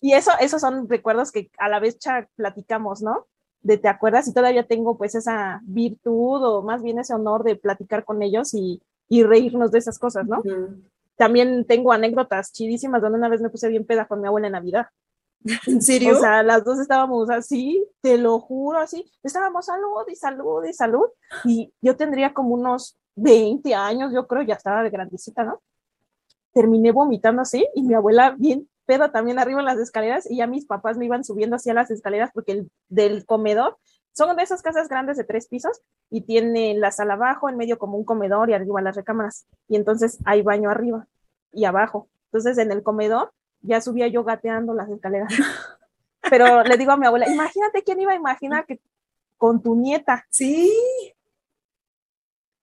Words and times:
Y 0.00 0.12
eso, 0.12 0.32
esos 0.38 0.60
son 0.60 0.86
recuerdos 0.86 1.32
que 1.32 1.50
a 1.56 1.66
la 1.70 1.80
vez 1.80 1.96
platicamos, 2.36 3.00
¿no? 3.00 3.26
De 3.62 3.78
te 3.78 3.88
acuerdas 3.88 4.28
y 4.28 4.34
todavía 4.34 4.66
tengo 4.66 4.98
pues 4.98 5.14
esa 5.14 5.62
virtud 5.64 6.44
o 6.44 6.62
más 6.62 6.82
bien 6.82 6.98
ese 6.98 7.14
honor 7.14 7.42
de 7.42 7.56
platicar 7.56 8.04
con 8.04 8.22
ellos 8.22 8.52
y, 8.52 8.82
y 9.08 9.22
reírnos 9.22 9.70
de 9.70 9.78
esas 9.78 9.98
cosas, 9.98 10.26
¿no? 10.26 10.40
Uh 10.40 10.42
-huh. 10.42 10.82
También 11.16 11.64
tengo 11.64 11.90
anécdotas 11.90 12.52
chidísimas 12.52 13.00
donde 13.00 13.16
una 13.16 13.30
vez 13.30 13.40
me 13.40 13.48
puse 13.48 13.68
bien 13.68 13.86
peda 13.86 14.06
con 14.06 14.20
mi 14.20 14.26
abuela 14.26 14.48
en 14.48 14.52
Navidad. 14.52 14.88
¿En 15.66 15.82
serio? 15.82 16.16
O 16.16 16.20
sea, 16.20 16.42
las 16.42 16.64
dos 16.64 16.80
estábamos 16.80 17.28
así, 17.30 17.86
te 18.00 18.18
lo 18.18 18.40
juro, 18.40 18.78
así. 18.78 19.10
Estábamos 19.22 19.66
salud 19.66 20.04
y 20.08 20.16
salud 20.16 20.64
y 20.64 20.72
salud. 20.72 21.06
Y 21.44 21.72
yo 21.80 21.96
tendría 21.96 22.32
como 22.32 22.54
unos 22.54 22.98
20 23.16 23.74
años, 23.74 24.12
yo 24.12 24.26
creo, 24.26 24.42
ya 24.42 24.54
estaba 24.54 24.82
de 24.82 24.90
grandecita, 24.90 25.44
¿no? 25.44 25.62
Terminé 26.52 26.92
vomitando 26.92 27.42
así 27.42 27.66
y 27.74 27.82
mi 27.82 27.94
abuela 27.94 28.34
bien 28.38 28.68
pedo 28.86 29.10
también 29.10 29.38
arriba 29.38 29.60
en 29.60 29.66
las 29.66 29.78
escaleras 29.78 30.30
y 30.30 30.36
ya 30.36 30.46
mis 30.46 30.66
papás 30.66 30.96
me 30.96 31.06
iban 31.06 31.24
subiendo 31.24 31.56
hacia 31.56 31.74
las 31.74 31.90
escaleras 31.90 32.30
porque 32.32 32.52
el 32.52 32.70
del 32.88 33.24
comedor 33.24 33.78
son 34.12 34.36
de 34.36 34.42
esas 34.42 34.62
casas 34.62 34.88
grandes 34.88 35.16
de 35.16 35.24
tres 35.24 35.48
pisos 35.48 35.80
y 36.10 36.22
tiene 36.22 36.74
la 36.74 36.92
sala 36.92 37.14
abajo, 37.14 37.48
en 37.48 37.56
medio 37.56 37.78
como 37.78 37.96
un 37.96 38.04
comedor 38.04 38.50
y 38.50 38.54
arriba 38.54 38.80
las 38.80 38.94
recámaras. 38.94 39.46
Y 39.68 39.76
entonces 39.76 40.18
hay 40.24 40.42
baño 40.42 40.70
arriba 40.70 41.08
y 41.52 41.64
abajo. 41.64 42.08
Entonces 42.26 42.58
en 42.58 42.70
el 42.70 42.82
comedor 42.82 43.32
ya 43.64 43.80
subía 43.80 44.06
yo 44.08 44.24
gateando 44.24 44.74
las 44.74 44.88
escaleras. 44.88 45.32
Pero 46.30 46.62
le 46.62 46.76
digo 46.76 46.92
a 46.92 46.96
mi 46.96 47.06
abuela, 47.06 47.28
imagínate 47.28 47.82
quién 47.82 48.00
iba 48.00 48.12
a 48.12 48.16
imaginar 48.16 48.64
que 48.66 48.80
con 49.36 49.62
tu 49.62 49.74
nieta. 49.74 50.24
Sí. 50.30 50.72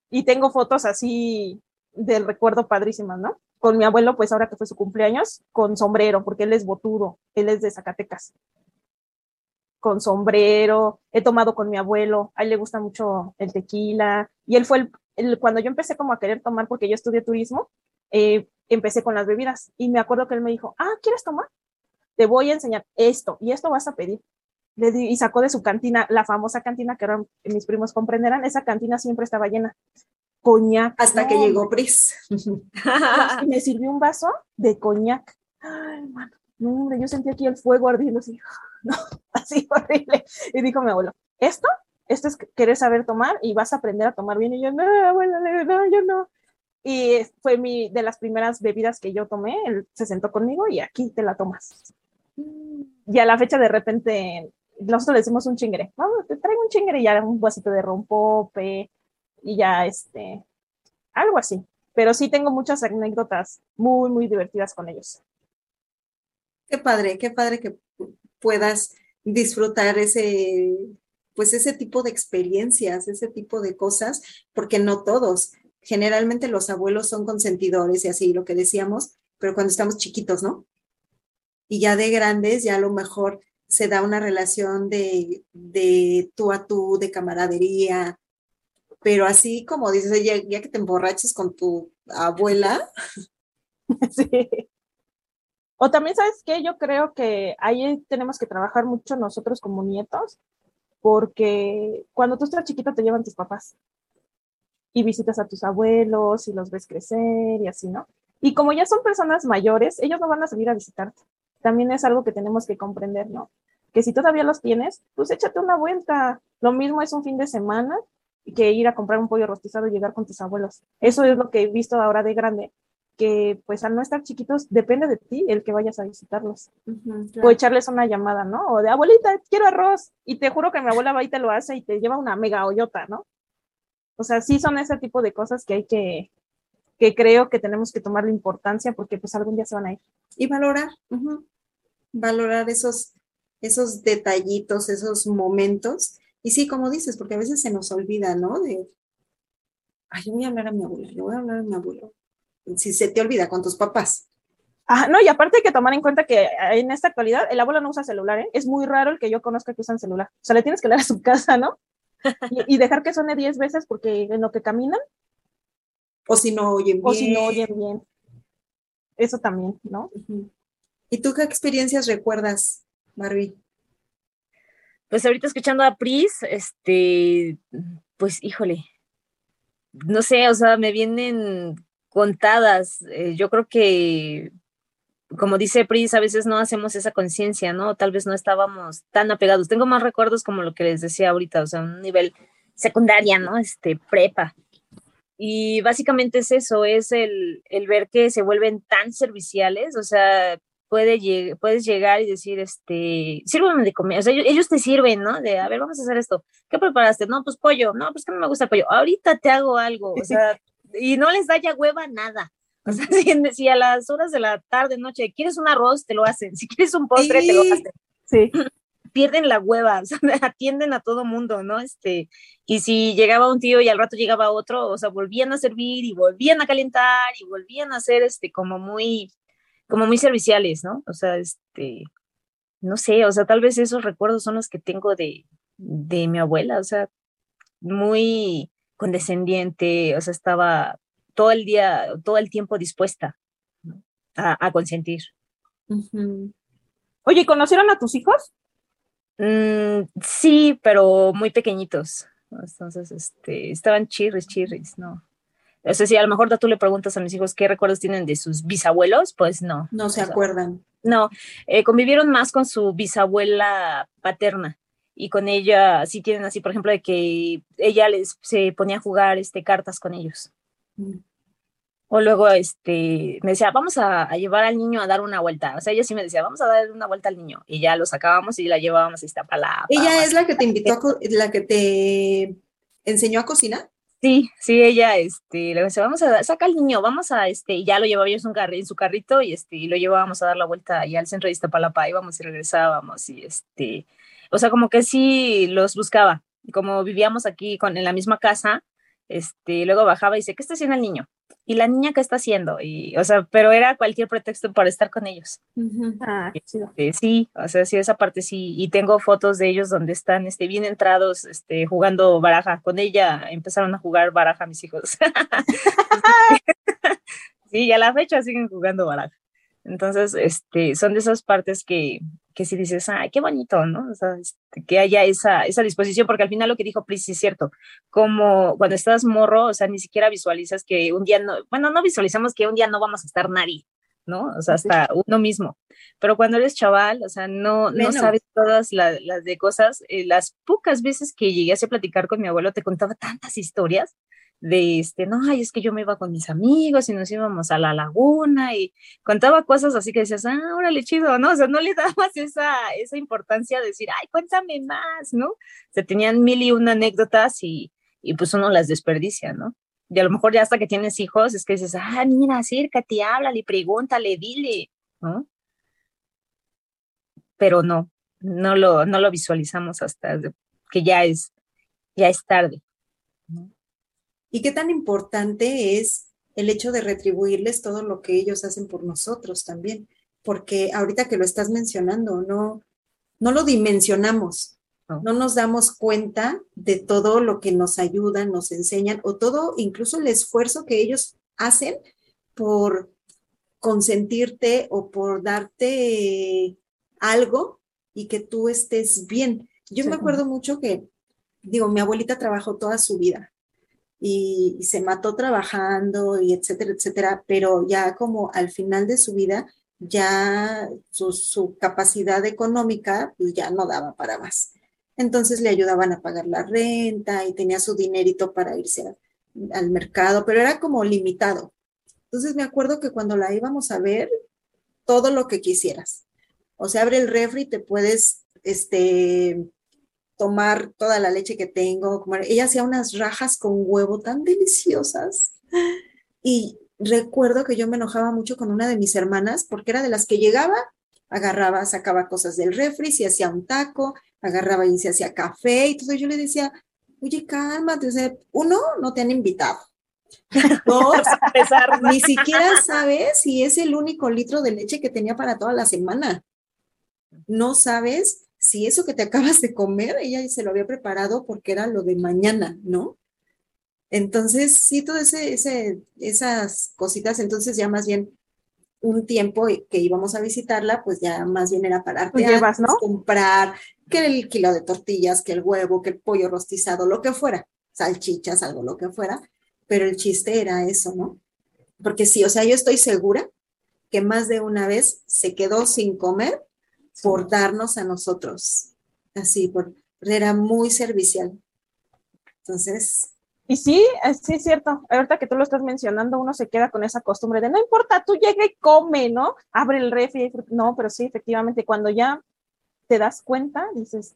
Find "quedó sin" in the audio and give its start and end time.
485.56-486.18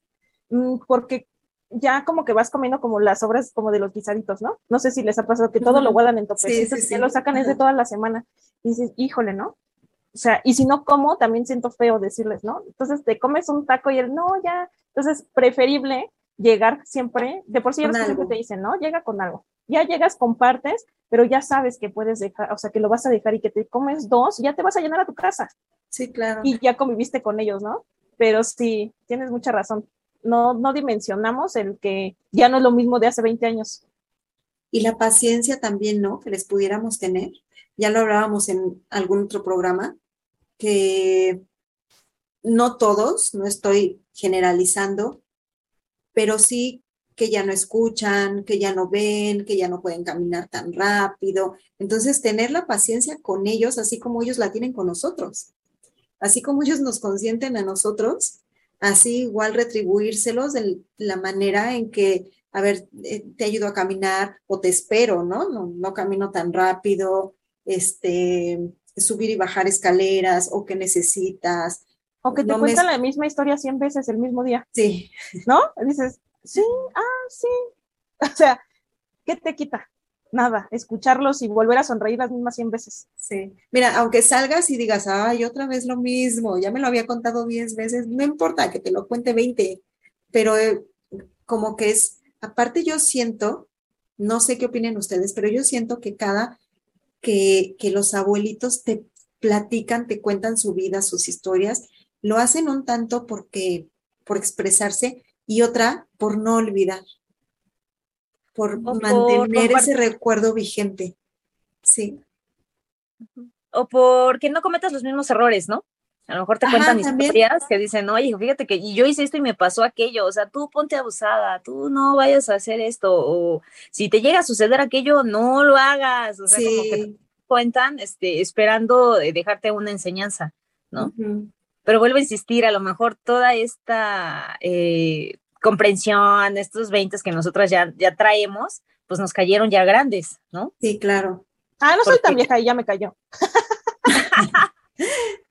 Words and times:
mm, 0.49 0.79
porque 0.87 1.27
ya 1.69 2.05
como 2.05 2.23
que 2.23 2.33
vas 2.33 2.49
comiendo 2.49 2.79
como 2.79 2.99
las 2.99 3.23
obras 3.23 3.51
como 3.53 3.71
de 3.71 3.79
los 3.79 3.93
guisaditos, 3.93 4.41
¿no? 4.41 4.59
No 4.69 4.79
sé 4.79 4.91
si 4.91 5.03
les 5.03 5.17
ha 5.19 5.25
pasado 5.25 5.51
que 5.51 5.59
todo 5.59 5.81
lo 5.81 5.91
guardan 5.91 6.17
en 6.17 6.27
topecitos 6.27 6.79
sí, 6.79 6.87
sí, 6.87 6.97
lo 6.97 7.09
sacan 7.09 7.37
es 7.37 7.47
de 7.47 7.55
toda 7.55 7.73
la 7.73 7.85
semana. 7.85 8.25
Y 8.63 8.69
dices, 8.69 8.93
híjole, 8.95 9.33
¿no? 9.33 9.57
O 10.15 10.17
sea, 10.17 10.39
y 10.45 10.53
si 10.53 10.65
no 10.65 10.85
como, 10.85 11.17
también 11.17 11.45
siento 11.45 11.69
feo 11.69 11.99
decirles, 11.99 12.41
¿no? 12.41 12.63
Entonces 12.65 13.03
te 13.03 13.19
comes 13.19 13.49
un 13.49 13.65
taco 13.65 13.91
y 13.91 13.99
él, 13.99 14.15
no, 14.15 14.27
ya. 14.41 14.71
Entonces, 14.95 15.27
preferible 15.33 16.09
llegar 16.37 16.81
siempre, 16.85 17.43
de 17.47 17.59
por 17.59 17.73
sí 17.73 17.81
ya 17.81 17.91
siempre 17.91 18.25
te 18.25 18.35
dicen, 18.35 18.61
¿no? 18.61 18.75
Llega 18.79 19.03
con 19.03 19.19
algo. 19.19 19.45
Ya 19.67 19.83
llegas, 19.83 20.15
compartes, 20.15 20.85
pero 21.09 21.25
ya 21.25 21.41
sabes 21.41 21.77
que 21.77 21.89
puedes 21.89 22.19
dejar, 22.19 22.53
o 22.53 22.57
sea, 22.57 22.69
que 22.69 22.79
lo 22.79 22.87
vas 22.87 23.05
a 23.05 23.09
dejar 23.09 23.35
y 23.35 23.41
que 23.41 23.49
te 23.49 23.67
comes 23.67 24.07
dos, 24.07 24.37
ya 24.37 24.55
te 24.55 24.63
vas 24.63 24.77
a 24.77 24.79
llenar 24.79 25.01
a 25.01 25.05
tu 25.05 25.13
casa. 25.13 25.49
Sí, 25.89 26.13
claro. 26.13 26.39
Y 26.45 26.59
ya 26.59 26.77
conviviste 26.77 27.21
con 27.21 27.41
ellos, 27.41 27.61
¿no? 27.61 27.85
Pero 28.17 28.41
sí, 28.45 28.93
tienes 29.07 29.29
mucha 29.31 29.51
razón. 29.51 29.85
No, 30.23 30.53
no 30.53 30.71
dimensionamos 30.71 31.57
el 31.57 31.77
que 31.77 32.15
ya 32.31 32.47
no 32.47 32.55
es 32.55 32.63
lo 32.63 32.71
mismo 32.71 32.99
de 32.99 33.07
hace 33.07 33.21
20 33.21 33.45
años. 33.45 33.85
Y 34.71 34.79
la 34.79 34.97
paciencia 34.97 35.59
también, 35.59 36.01
¿no? 36.01 36.21
Que 36.21 36.29
les 36.29 36.45
pudiéramos 36.45 36.99
tener. 36.99 37.31
Ya 37.75 37.89
lo 37.89 37.99
hablábamos 37.99 38.47
en 38.47 38.81
algún 38.89 39.23
otro 39.23 39.43
programa, 39.43 39.97
que 40.57 41.41
no 42.43 42.77
todos, 42.77 43.33
no 43.33 43.45
estoy 43.45 44.01
generalizando, 44.13 45.21
pero 46.13 46.39
sí 46.39 46.83
que 47.15 47.29
ya 47.29 47.43
no 47.43 47.51
escuchan, 47.51 48.43
que 48.43 48.59
ya 48.59 48.73
no 48.73 48.89
ven, 48.89 49.45
que 49.45 49.57
ya 49.57 49.67
no 49.67 49.81
pueden 49.81 50.03
caminar 50.03 50.49
tan 50.49 50.73
rápido. 50.73 51.55
Entonces, 51.79 52.21
tener 52.21 52.51
la 52.51 52.67
paciencia 52.67 53.17
con 53.21 53.47
ellos, 53.47 53.77
así 53.77 53.99
como 53.99 54.21
ellos 54.21 54.37
la 54.37 54.51
tienen 54.51 54.73
con 54.73 54.87
nosotros, 54.87 55.53
así 56.19 56.41
como 56.41 56.63
ellos 56.63 56.81
nos 56.81 56.99
consienten 56.99 57.55
a 57.57 57.63
nosotros, 57.63 58.41
así 58.79 59.21
igual 59.21 59.53
retribuírselos 59.53 60.53
de 60.53 60.81
la 60.97 61.15
manera 61.15 61.75
en 61.75 61.89
que, 61.89 62.31
a 62.51 62.61
ver, 62.61 62.87
eh, 63.03 63.25
te 63.37 63.45
ayudo 63.45 63.67
a 63.67 63.73
caminar 63.73 64.37
o 64.47 64.59
te 64.59 64.67
espero, 64.69 65.23
¿no? 65.23 65.49
No, 65.49 65.71
no 65.73 65.93
camino 65.93 66.31
tan 66.31 66.51
rápido, 66.51 67.35
este, 67.63 68.59
subir 68.97 69.29
y 69.29 69.35
bajar 69.35 69.67
escaleras 69.67 70.49
o 70.51 70.65
que 70.65 70.75
necesitas. 70.75 71.85
O 72.21 72.33
que 72.33 72.43
te 72.43 72.47
No 72.51 72.59
cuentan 72.59 72.87
la 72.87 72.97
misma 72.97 73.27
historia 73.27 73.57
100 73.57 73.79
veces 73.79 74.09
el 74.09 74.17
mismo 74.17 74.43
día, 74.43 74.67
Sí, 74.73 75.11
¿no? 75.45 75.59
Dices, 75.85 76.19
sí, 76.43 76.63
ah, 76.95 77.01
sí. 77.29 77.47
O 78.21 78.35
sea, 78.35 78.59
¿qué 79.25 79.35
te 79.35 79.55
quita? 79.55 79.89
Nada, 80.31 80.67
escucharlos 80.71 81.41
y 81.41 81.47
volver 81.47 81.77
a 81.77 81.83
sonreír 81.83 82.17
las 82.17 82.31
mismas 82.31 82.55
100 82.55 82.71
veces. 82.71 83.07
sí. 83.15 83.53
Mira, 83.71 83.95
aunque 83.97 84.21
salgas 84.21 84.69
y 84.69 84.77
digas, 84.77 85.07
ay, 85.07 85.43
otra 85.43 85.67
vez 85.67 85.85
lo 85.85 85.97
mismo, 85.97 86.57
ya 86.57 86.71
me 86.71 86.79
lo 86.79 86.87
había 86.87 87.05
contado 87.05 87.45
10 87.45 87.75
veces, 87.75 88.07
no 88.07 88.23
importa 88.23 88.71
que 88.71 88.79
te 88.79 88.91
lo 88.91 89.07
cuente 89.07 89.33
20, 89.33 89.81
pero 90.31 90.57
eh, 90.57 90.83
como 91.45 91.75
que 91.75 91.91
es, 91.91 92.21
aparte 92.41 92.83
yo 92.83 92.99
siento, 92.99 93.67
no 94.17 94.39
sé 94.39 94.57
qué 94.57 94.65
opinen 94.65 94.97
ustedes, 94.97 95.33
pero 95.33 95.47
yo 95.47 95.63
siento 95.63 95.99
que 95.99 96.15
cada, 96.15 96.57
que, 97.25 97.75
que 97.79 97.89
los 97.89 98.13
abuelitos 98.13 98.83
te 98.83 99.03
platican, 99.39 100.05
te 100.05 100.21
cuentan 100.21 100.59
su 100.59 100.75
vida, 100.75 101.01
sus 101.01 101.27
historias, 101.27 101.89
lo 102.21 102.37
hacen 102.37 102.69
un 102.69 102.85
tanto 102.85 103.25
porque, 103.25 103.87
por 104.23 104.37
expresarse 104.37 105.25
y 105.47 105.63
otra 105.63 106.07
por 106.19 106.37
no 106.37 106.57
olvidar, 106.57 107.03
por 108.53 108.79
mantener 108.79 109.71
ese 109.71 109.97
recuerdo 109.97 110.53
vigente. 110.53 111.15
Sí. 111.81 112.19
O 113.71 113.87
porque 113.87 114.51
no 114.51 114.61
cometas 114.61 114.93
los 114.93 115.01
mismos 115.01 115.27
errores, 115.31 115.67
¿no? 115.67 115.83
A 116.27 116.33
lo 116.33 116.39
mejor 116.41 116.57
te 116.57 116.65
Ajá, 116.65 116.77
cuentan 116.77 117.01
también. 117.01 117.27
historias 117.29 117.63
que 117.69 117.77
dicen, 117.77 118.09
oye, 118.09 118.35
fíjate 118.37 118.65
que 118.65 118.93
yo 118.93 119.05
hice 119.05 119.23
esto 119.23 119.37
y 119.37 119.41
me 119.41 119.53
pasó 119.53 119.83
aquello, 119.83 120.25
o 120.25 120.31
sea, 120.31 120.49
tú 120.49 120.69
ponte 120.71 120.95
abusada, 120.95 121.61
tú 121.61 121.89
no 121.89 122.15
vayas 122.15 122.49
a 122.49 122.55
hacer 122.55 122.79
esto, 122.79 123.13
o 123.13 123.61
si 123.91 124.09
te 124.09 124.21
llega 124.21 124.39
a 124.39 124.43
suceder 124.43 124.81
aquello, 124.81 125.23
no 125.23 125.63
lo 125.63 125.77
hagas, 125.77 126.39
o 126.39 126.47
sea, 126.47 126.59
como 126.67 126.81
que 126.83 126.95
Sí. 127.03 127.19
cuentan, 127.45 127.99
este, 127.99 128.41
esperando 128.41 129.13
dejarte 129.13 129.69
una 129.69 129.91
enseñanza, 129.91 130.53
¿no? 130.89 131.13
Ujú. 131.17 131.49
Pero 131.83 131.99
vuelvo 131.99 132.17
a 132.17 132.21
insistir, 132.21 132.65
a 132.65 132.71
lo 132.71 132.79
mejor 132.79 133.15
toda 133.15 133.53
esta 133.53 134.57
eh, 134.61 135.35
comprensión, 135.61 136.57
estos 136.57 136.89
20 136.89 137.17
que 137.23 137.31
nosotras 137.31 137.69
ya, 137.69 137.93
ya 137.97 138.15
traemos, 138.15 138.81
pues 139.05 139.19
nos 139.19 139.33
cayeron 139.33 139.69
ya 139.69 139.85
grandes, 139.85 140.39
¿no? 140.51 140.73
Sí, 140.81 140.97
claro. 140.97 141.45
Ah, 141.79 141.95
no 141.95 142.03
soy 142.03 142.17
tan 142.23 142.33
vieja 142.35 142.57
y 142.59 142.65
ya 142.65 142.73
me 142.73 142.85
cayó. 142.85 143.15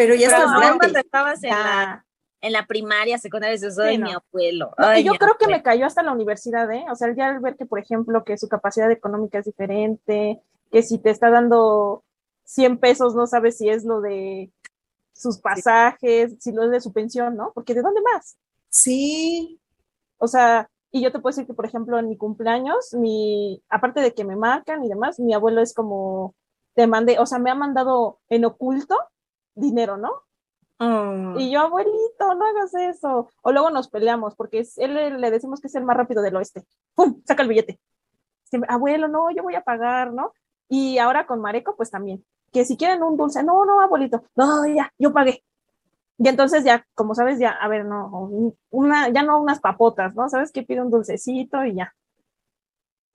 Pero 0.00 0.14
ya 0.14 0.28
Pero 0.28 0.38
estás 0.44 0.76
cuando 0.78 0.98
estabas 0.98 1.44
en 1.44 1.50
la, 1.50 2.06
en 2.40 2.52
la 2.54 2.66
primaria, 2.66 3.18
secundaria, 3.18 3.52
ay, 3.60 3.70
Sí, 3.70 3.98
mi 4.02 4.10
no. 4.12 4.18
abuelo. 4.28 4.74
No, 4.78 4.86
ay, 4.86 5.02
y 5.02 5.04
yo 5.04 5.12
mi 5.12 5.18
creo 5.18 5.36
que 5.36 5.44
abuelo". 5.44 5.58
me 5.58 5.62
cayó 5.62 5.84
hasta 5.84 6.02
la 6.02 6.12
universidad, 6.12 6.70
¿eh? 6.72 6.86
O 6.90 6.94
sea, 6.96 7.14
ya 7.14 7.28
al 7.28 7.40
ver 7.40 7.56
que, 7.56 7.66
por 7.66 7.78
ejemplo, 7.78 8.24
que 8.24 8.38
su 8.38 8.48
capacidad 8.48 8.90
económica 8.90 9.38
es 9.38 9.44
diferente, 9.44 10.40
que 10.70 10.82
si 10.82 10.98
te 10.98 11.10
está 11.10 11.28
dando 11.28 12.02
100 12.44 12.78
pesos, 12.78 13.14
no 13.14 13.26
sabes 13.26 13.58
si 13.58 13.68
es 13.68 13.84
lo 13.84 14.00
de 14.00 14.50
sus 15.12 15.38
pasajes, 15.38 16.34
si 16.40 16.52
lo 16.52 16.64
es 16.64 16.70
de 16.70 16.80
su 16.80 16.94
pensión, 16.94 17.36
¿no? 17.36 17.52
Porque 17.54 17.74
¿de 17.74 17.82
dónde 17.82 18.00
más? 18.14 18.38
Sí, 18.70 19.60
O 20.16 20.26
sea, 20.28 20.70
y 20.90 21.02
yo 21.02 21.12
te 21.12 21.18
puedo 21.18 21.32
decir 21.34 21.46
que, 21.46 21.54
por 21.54 21.66
ejemplo, 21.66 21.98
en 21.98 22.08
mi 22.08 22.16
cumpleaños, 22.16 22.94
mi, 22.94 23.62
aparte 23.68 24.00
de 24.00 24.14
que 24.14 24.24
me 24.24 24.36
marcan 24.36 24.82
y 24.82 24.88
demás, 24.88 25.20
mi 25.20 25.34
abuelo 25.34 25.60
es 25.60 25.74
como, 25.74 26.34
te 26.74 26.86
mandé, 26.86 27.18
o 27.18 27.26
sea, 27.26 27.38
me 27.38 27.50
ha 27.50 27.54
mandado 27.54 28.18
en 28.30 28.46
oculto 28.46 28.96
dinero, 29.60 29.96
¿no? 29.96 30.10
Mm. 30.78 31.38
Y 31.38 31.50
yo, 31.50 31.60
abuelito, 31.60 32.34
no 32.34 32.46
hagas 32.46 32.74
eso. 32.74 33.28
O 33.42 33.52
luego 33.52 33.70
nos 33.70 33.88
peleamos, 33.88 34.34
porque 34.34 34.60
es, 34.60 34.78
él 34.78 34.94
le, 34.94 35.30
decimos 35.30 35.60
que 35.60 35.68
es 35.68 35.74
el 35.74 35.84
más 35.84 35.96
rápido 35.96 36.22
del 36.22 36.36
oeste. 36.36 36.64
¡Pum! 36.94 37.20
Saca 37.26 37.42
el 37.42 37.48
billete. 37.48 37.78
Siempre, 38.44 38.72
abuelo, 38.72 39.06
no, 39.06 39.30
yo 39.30 39.42
voy 39.42 39.54
a 39.54 39.62
pagar, 39.62 40.12
¿no? 40.12 40.32
Y 40.68 40.98
ahora 40.98 41.26
con 41.26 41.40
Mareco, 41.40 41.76
pues 41.76 41.90
también. 41.90 42.24
Que 42.52 42.64
si 42.64 42.76
quieren 42.76 43.02
un 43.02 43.16
dulce, 43.16 43.44
no, 43.44 43.64
no, 43.64 43.80
abuelito, 43.80 44.24
no, 44.34 44.66
ya, 44.66 44.92
yo 44.98 45.12
pagué. 45.12 45.44
Y 46.18 46.28
entonces 46.28 46.64
ya, 46.64 46.86
como 46.94 47.14
sabes, 47.14 47.38
ya, 47.38 47.50
a 47.50 47.68
ver, 47.68 47.84
no, 47.84 48.54
una, 48.70 49.08
ya 49.08 49.22
no 49.22 49.40
unas 49.40 49.60
papotas, 49.60 50.14
¿no? 50.14 50.28
¿Sabes 50.28 50.52
qué? 50.52 50.62
Pide 50.62 50.82
un 50.82 50.90
dulcecito 50.90 51.64
y 51.64 51.76
ya. 51.76 51.94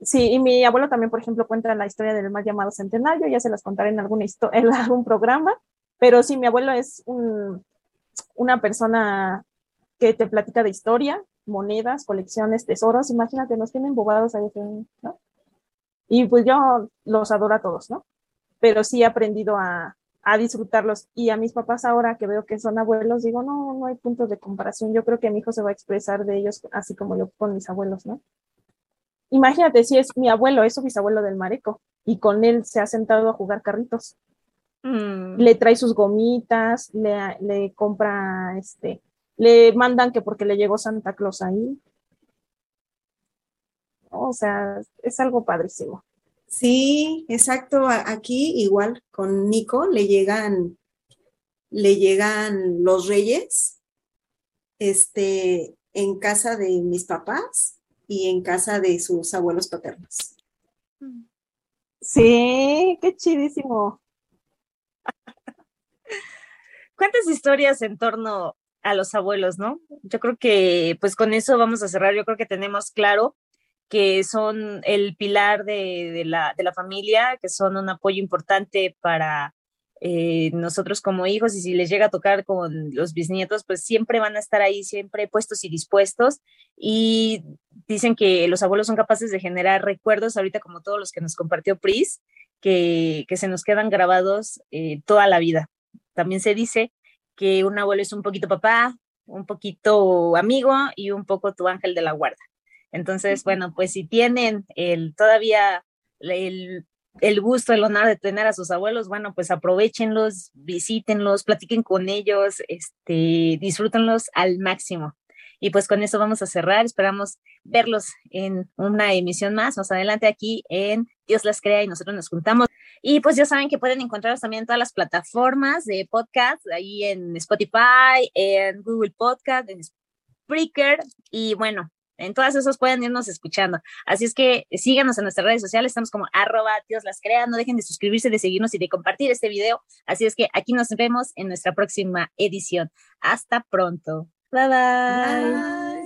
Sí, 0.02 0.32
y 0.32 0.40
mi 0.40 0.64
abuelo 0.66 0.90
también, 0.90 1.10
por 1.10 1.20
ejemplo, 1.20 1.48
cuenta 1.48 1.74
la 1.76 1.86
historia 1.86 2.14
del 2.14 2.30
mal 2.30 2.44
llamado 2.44 2.72
centenario, 2.72 3.28
ya 3.28 3.40
se 3.40 3.50
las 3.50 3.64
contaré 3.64 3.90
en, 3.90 4.00
alguna 4.00 4.26
en 4.52 4.74
algún 4.74 5.06
programa, 5.06 5.54
pero 6.00 6.24
sí, 6.24 6.38
mi 6.38 6.48
abuelo 6.48 6.72
es 6.72 7.04
un, 7.06 7.64
una 8.36 8.62
persona 8.62 9.44
que 10.00 10.14
te 10.14 10.28
platica 10.28 10.64
de 10.64 10.70
historia, 10.70 11.24
monedas, 11.46 12.06
colecciones, 12.06 12.66
tesoros, 12.66 13.10
imagínate, 13.10 13.58
nos 13.58 13.72
tienen 13.72 13.96
bobados 13.96 14.36
ahí, 14.36 14.52
¿no? 15.02 15.20
Y 16.08 16.28
pues 16.28 16.46
yo 16.46 16.90
los 17.06 17.32
adoro 17.32 17.56
a 17.56 17.62
todos, 17.62 17.90
¿no? 17.90 18.06
Pero 18.60 18.84
sí 18.84 19.02
he 19.02 19.06
aprendido 19.06 19.58
a, 19.58 19.96
disfrutarlos. 20.40 21.08
Y 21.14 21.30
a 21.30 21.38
mis 21.38 21.54
papás 21.54 21.86
ahora 21.86 22.18
que 22.18 22.26
veo 22.26 22.46
que 22.46 22.58
son 22.58 22.80
abuelos, 22.80 23.24
digo, 23.24 23.44
no, 23.44 23.74
no 23.74 23.86
hay 23.86 23.96
puntos 23.96 24.30
de 24.30 24.40
comparación. 24.40 24.92
Yo 24.92 25.06
creo 25.06 25.20
que 25.20 25.30
mi 25.30 25.40
hijo 25.40 25.52
se 25.52 25.62
va 25.62 25.70
a 25.70 25.74
expresar 25.74 26.26
de 26.26 26.38
ellos 26.38 26.62
así 26.72 26.96
como 26.96 27.16
yo 27.16 27.30
con 27.38 27.54
mis 27.54 27.70
abuelos, 27.70 28.06
¿no? 28.08 28.22
Imagínate 29.30 29.84
si 29.84 29.98
es 29.98 30.16
mi 30.18 30.30
abuelo, 30.30 30.64
es 30.64 30.74
su 30.74 30.82
bisabuelo 30.82 31.22
del 31.22 31.36
Mareco, 31.36 31.82
y 32.06 32.20
con 32.20 32.44
él 32.44 32.66
se 32.66 32.80
ha 32.80 32.88
sentado 32.88 33.30
a 33.30 33.34
jugar 33.34 33.62
carritos 33.62 34.16
Mm. 34.86 35.38
le 35.38 35.56
trae 35.56 35.76
sus 35.76 35.96
gomitas, 35.96 36.94
le, 36.94 37.38
le 37.42 37.74
compra, 37.74 38.56
este, 38.56 39.02
le 39.36 39.74
mandan 39.74 40.12
que 40.12 40.22
porque 40.22 40.46
le 40.46 40.58
llegó 40.58 40.78
Santa 40.78 41.16
Claus 41.16 41.42
ahí. 41.42 41.82
O 44.12 44.32
sea, 44.32 44.80
es 45.02 45.20
algo 45.20 45.44
padrísimo. 45.44 46.06
sí, 46.46 47.26
exacto. 47.30 47.88
Aquí 47.88 48.62
igual 48.62 49.02
con 49.10 49.50
Nico 49.50 49.88
le 49.88 50.06
llegan, 50.06 50.78
le 51.72 51.96
llegan 51.96 52.84
los 52.84 53.08
reyes, 53.08 53.82
este, 54.78 55.76
en 55.94 56.20
casa 56.20 56.58
de 56.58 56.80
mis 56.84 57.06
papás 57.06 57.80
y 58.08 58.30
en 58.30 58.44
casa 58.44 58.80
de 58.80 59.00
sus 59.00 59.34
abuelos 59.34 59.68
paternos. 59.68 60.36
Sí, 62.00 63.00
qué 63.02 63.16
chidísimo. 63.16 64.00
¿Cuántas 66.96 67.28
historias 67.30 67.82
en 67.82 67.98
torno 67.98 68.56
a 68.82 68.94
los 68.94 69.16
abuelos, 69.16 69.58
no? 69.58 69.80
Yo 70.04 70.20
creo 70.20 70.38
que 70.38 70.98
pues 71.02 71.16
con 71.16 71.34
eso 71.34 71.58
vamos 71.58 71.84
a 71.84 71.88
cerrar. 71.88 72.14
Yo 72.14 72.24
creo 72.26 72.38
que 72.38 72.46
tenemos 72.46 72.92
claro 72.92 73.36
que 73.90 74.24
son 74.24 74.82
el 74.84 75.16
pilar 75.16 75.66
de, 75.66 76.24
la, 76.26 76.54
de 76.58 76.64
la 76.64 76.74
familia, 76.74 77.38
que 77.42 77.50
son 77.50 77.78
un 77.78 77.90
apoyo 77.90 78.22
importante 78.22 78.96
para 79.02 79.54
eh, 80.02 80.52
nosotros 80.54 81.02
como 81.02 81.26
hijos 81.26 81.56
y 81.56 81.62
si 81.62 81.74
les 81.74 81.90
llega 81.90 82.08
a 82.08 82.10
tocar 82.10 82.46
con 82.46 82.94
los 82.94 83.14
bisnietos, 83.14 83.64
pues 83.66 83.84
siempre 83.84 84.20
van 84.20 84.36
a 84.36 84.40
estar 84.40 84.62
ahí, 84.62 84.84
siempre 84.84 85.28
puestos 85.28 85.64
y 85.64 85.70
dispuestos. 85.70 86.42
Y 86.78 87.44
dicen 87.88 88.16
que 88.16 88.48
los 88.48 88.64
abuelos 88.64 88.88
son 88.88 88.96
capaces 88.96 89.32
de 89.32 89.40
generar 89.40 89.84
recuerdos, 89.84 90.38
ahorita 90.38 90.60
como 90.60 90.82
todos 90.82 91.00
los 91.00 91.12
que 91.12 91.22
nos 91.22 91.36
compartió 91.36 91.78
Pris, 91.78 92.22
que, 92.62 93.26
que 93.28 93.38
se 93.38 93.48
nos 93.48 93.64
quedan 93.64 93.90
grabados 93.90 94.62
eh, 94.72 95.02
toda 95.06 95.28
la 95.28 95.40
vida. 95.40 95.70
También 96.16 96.42
se 96.42 96.56
dice 96.56 96.92
que 97.36 97.64
un 97.64 97.78
abuelo 97.78 98.02
es 98.02 98.14
un 98.14 98.24
poquito 98.24 98.48
papá, 98.48 98.96
un 99.26 99.46
poquito 99.46 100.36
amigo 100.36 100.74
y 100.96 101.12
un 101.12 101.26
poco 101.26 101.54
tu 101.54 101.68
ángel 101.68 101.94
de 101.96 102.02
la 102.02 102.14
guarda. 102.14 102.38
Entonces, 102.92 103.44
bueno, 103.44 103.74
pues 103.76 103.92
si 103.92 104.08
tienen 104.08 104.66
el 104.76 105.16
todavía 105.16 105.84
el, 106.20 106.86
el 107.22 107.42
gusto, 107.42 107.74
el 107.74 107.84
honor 107.84 108.08
de 108.08 108.16
tener 108.16 108.48
a 108.48 108.54
sus 108.54 108.72
abuelos, 108.72 109.08
bueno, 109.08 109.34
pues 109.34 109.52
aprovechenlos, 109.52 110.52
visítenlos, 110.54 111.44
platiquen 111.44 111.84
con 111.84 112.10
ellos, 112.10 112.62
este, 112.68 113.58
disfrútenlos 113.60 114.30
al 114.34 114.60
máximo. 114.60 115.16
Y 115.60 115.70
pues 115.70 115.88
con 115.88 116.04
eso 116.04 116.20
vamos 116.20 116.42
a 116.42 116.46
cerrar. 116.46 116.86
Esperamos 116.86 117.40
verlos 117.64 118.08
en 118.30 118.70
una 118.76 119.14
emisión 119.14 119.56
más, 119.56 119.78
más 119.78 119.92
adelante 119.92 120.28
aquí 120.28 120.64
en 120.70 121.08
Dios 121.28 121.46
las 121.46 121.62
crea 121.62 121.84
y 121.84 121.88
nosotros 121.88 122.16
nos 122.16 122.30
juntamos. 122.30 122.68
Y 123.02 123.20
pues 123.20 123.36
ya 123.36 123.46
saben 123.46 123.70
que 123.70 123.78
pueden 123.78 124.02
encontrarlos 124.02 124.42
también 124.42 124.62
en 124.62 124.68
todas 124.68 124.80
las 124.80 124.94
plataformas 124.94 125.86
de 125.86 126.08
podcast, 126.10 126.66
ahí 126.74 127.04
en 127.04 127.36
Spotify, 127.38 128.30
en 128.34 128.82
Google 128.82 129.12
Podcast, 129.12 129.70
en 129.70 129.82
Spreaker 129.84 131.00
y 131.30 131.54
bueno, 131.54 131.92
en 132.18 132.34
todas 132.34 132.56
esas 132.56 132.78
pueden 132.78 133.04
irnos 133.04 133.28
escuchando. 133.28 133.80
Así 134.06 134.26
es 134.26 134.34
que 134.34 134.68
síganos 134.72 135.18
en 135.18 135.24
nuestras 135.24 135.46
redes 135.46 135.62
sociales, 135.62 135.92
estamos 135.92 136.12
como 136.12 136.28
arroba 136.34 136.72
Dios 136.88 137.04
las 137.04 137.20
crea, 137.22 137.46
no 137.48 137.58
dejen 137.58 137.76
de 137.76 137.84
suscribirse, 137.84 138.30
de 138.30 138.40
seguirnos 138.40 138.74
y 138.74 138.78
de 138.78 138.90
compartir 138.90 139.32
este 139.32 139.50
video. 139.50 139.82
Así 140.06 140.26
es 140.26 140.36
que 140.36 140.48
aquí 140.54 140.74
nos 140.74 140.90
vemos 140.90 141.32
en 141.36 141.48
nuestra 141.48 141.74
próxima 141.74 142.32
edición. 142.38 142.92
Hasta 143.20 143.66
pronto. 143.70 144.30
Bye. 144.52 144.68
Bye. 144.70 146.05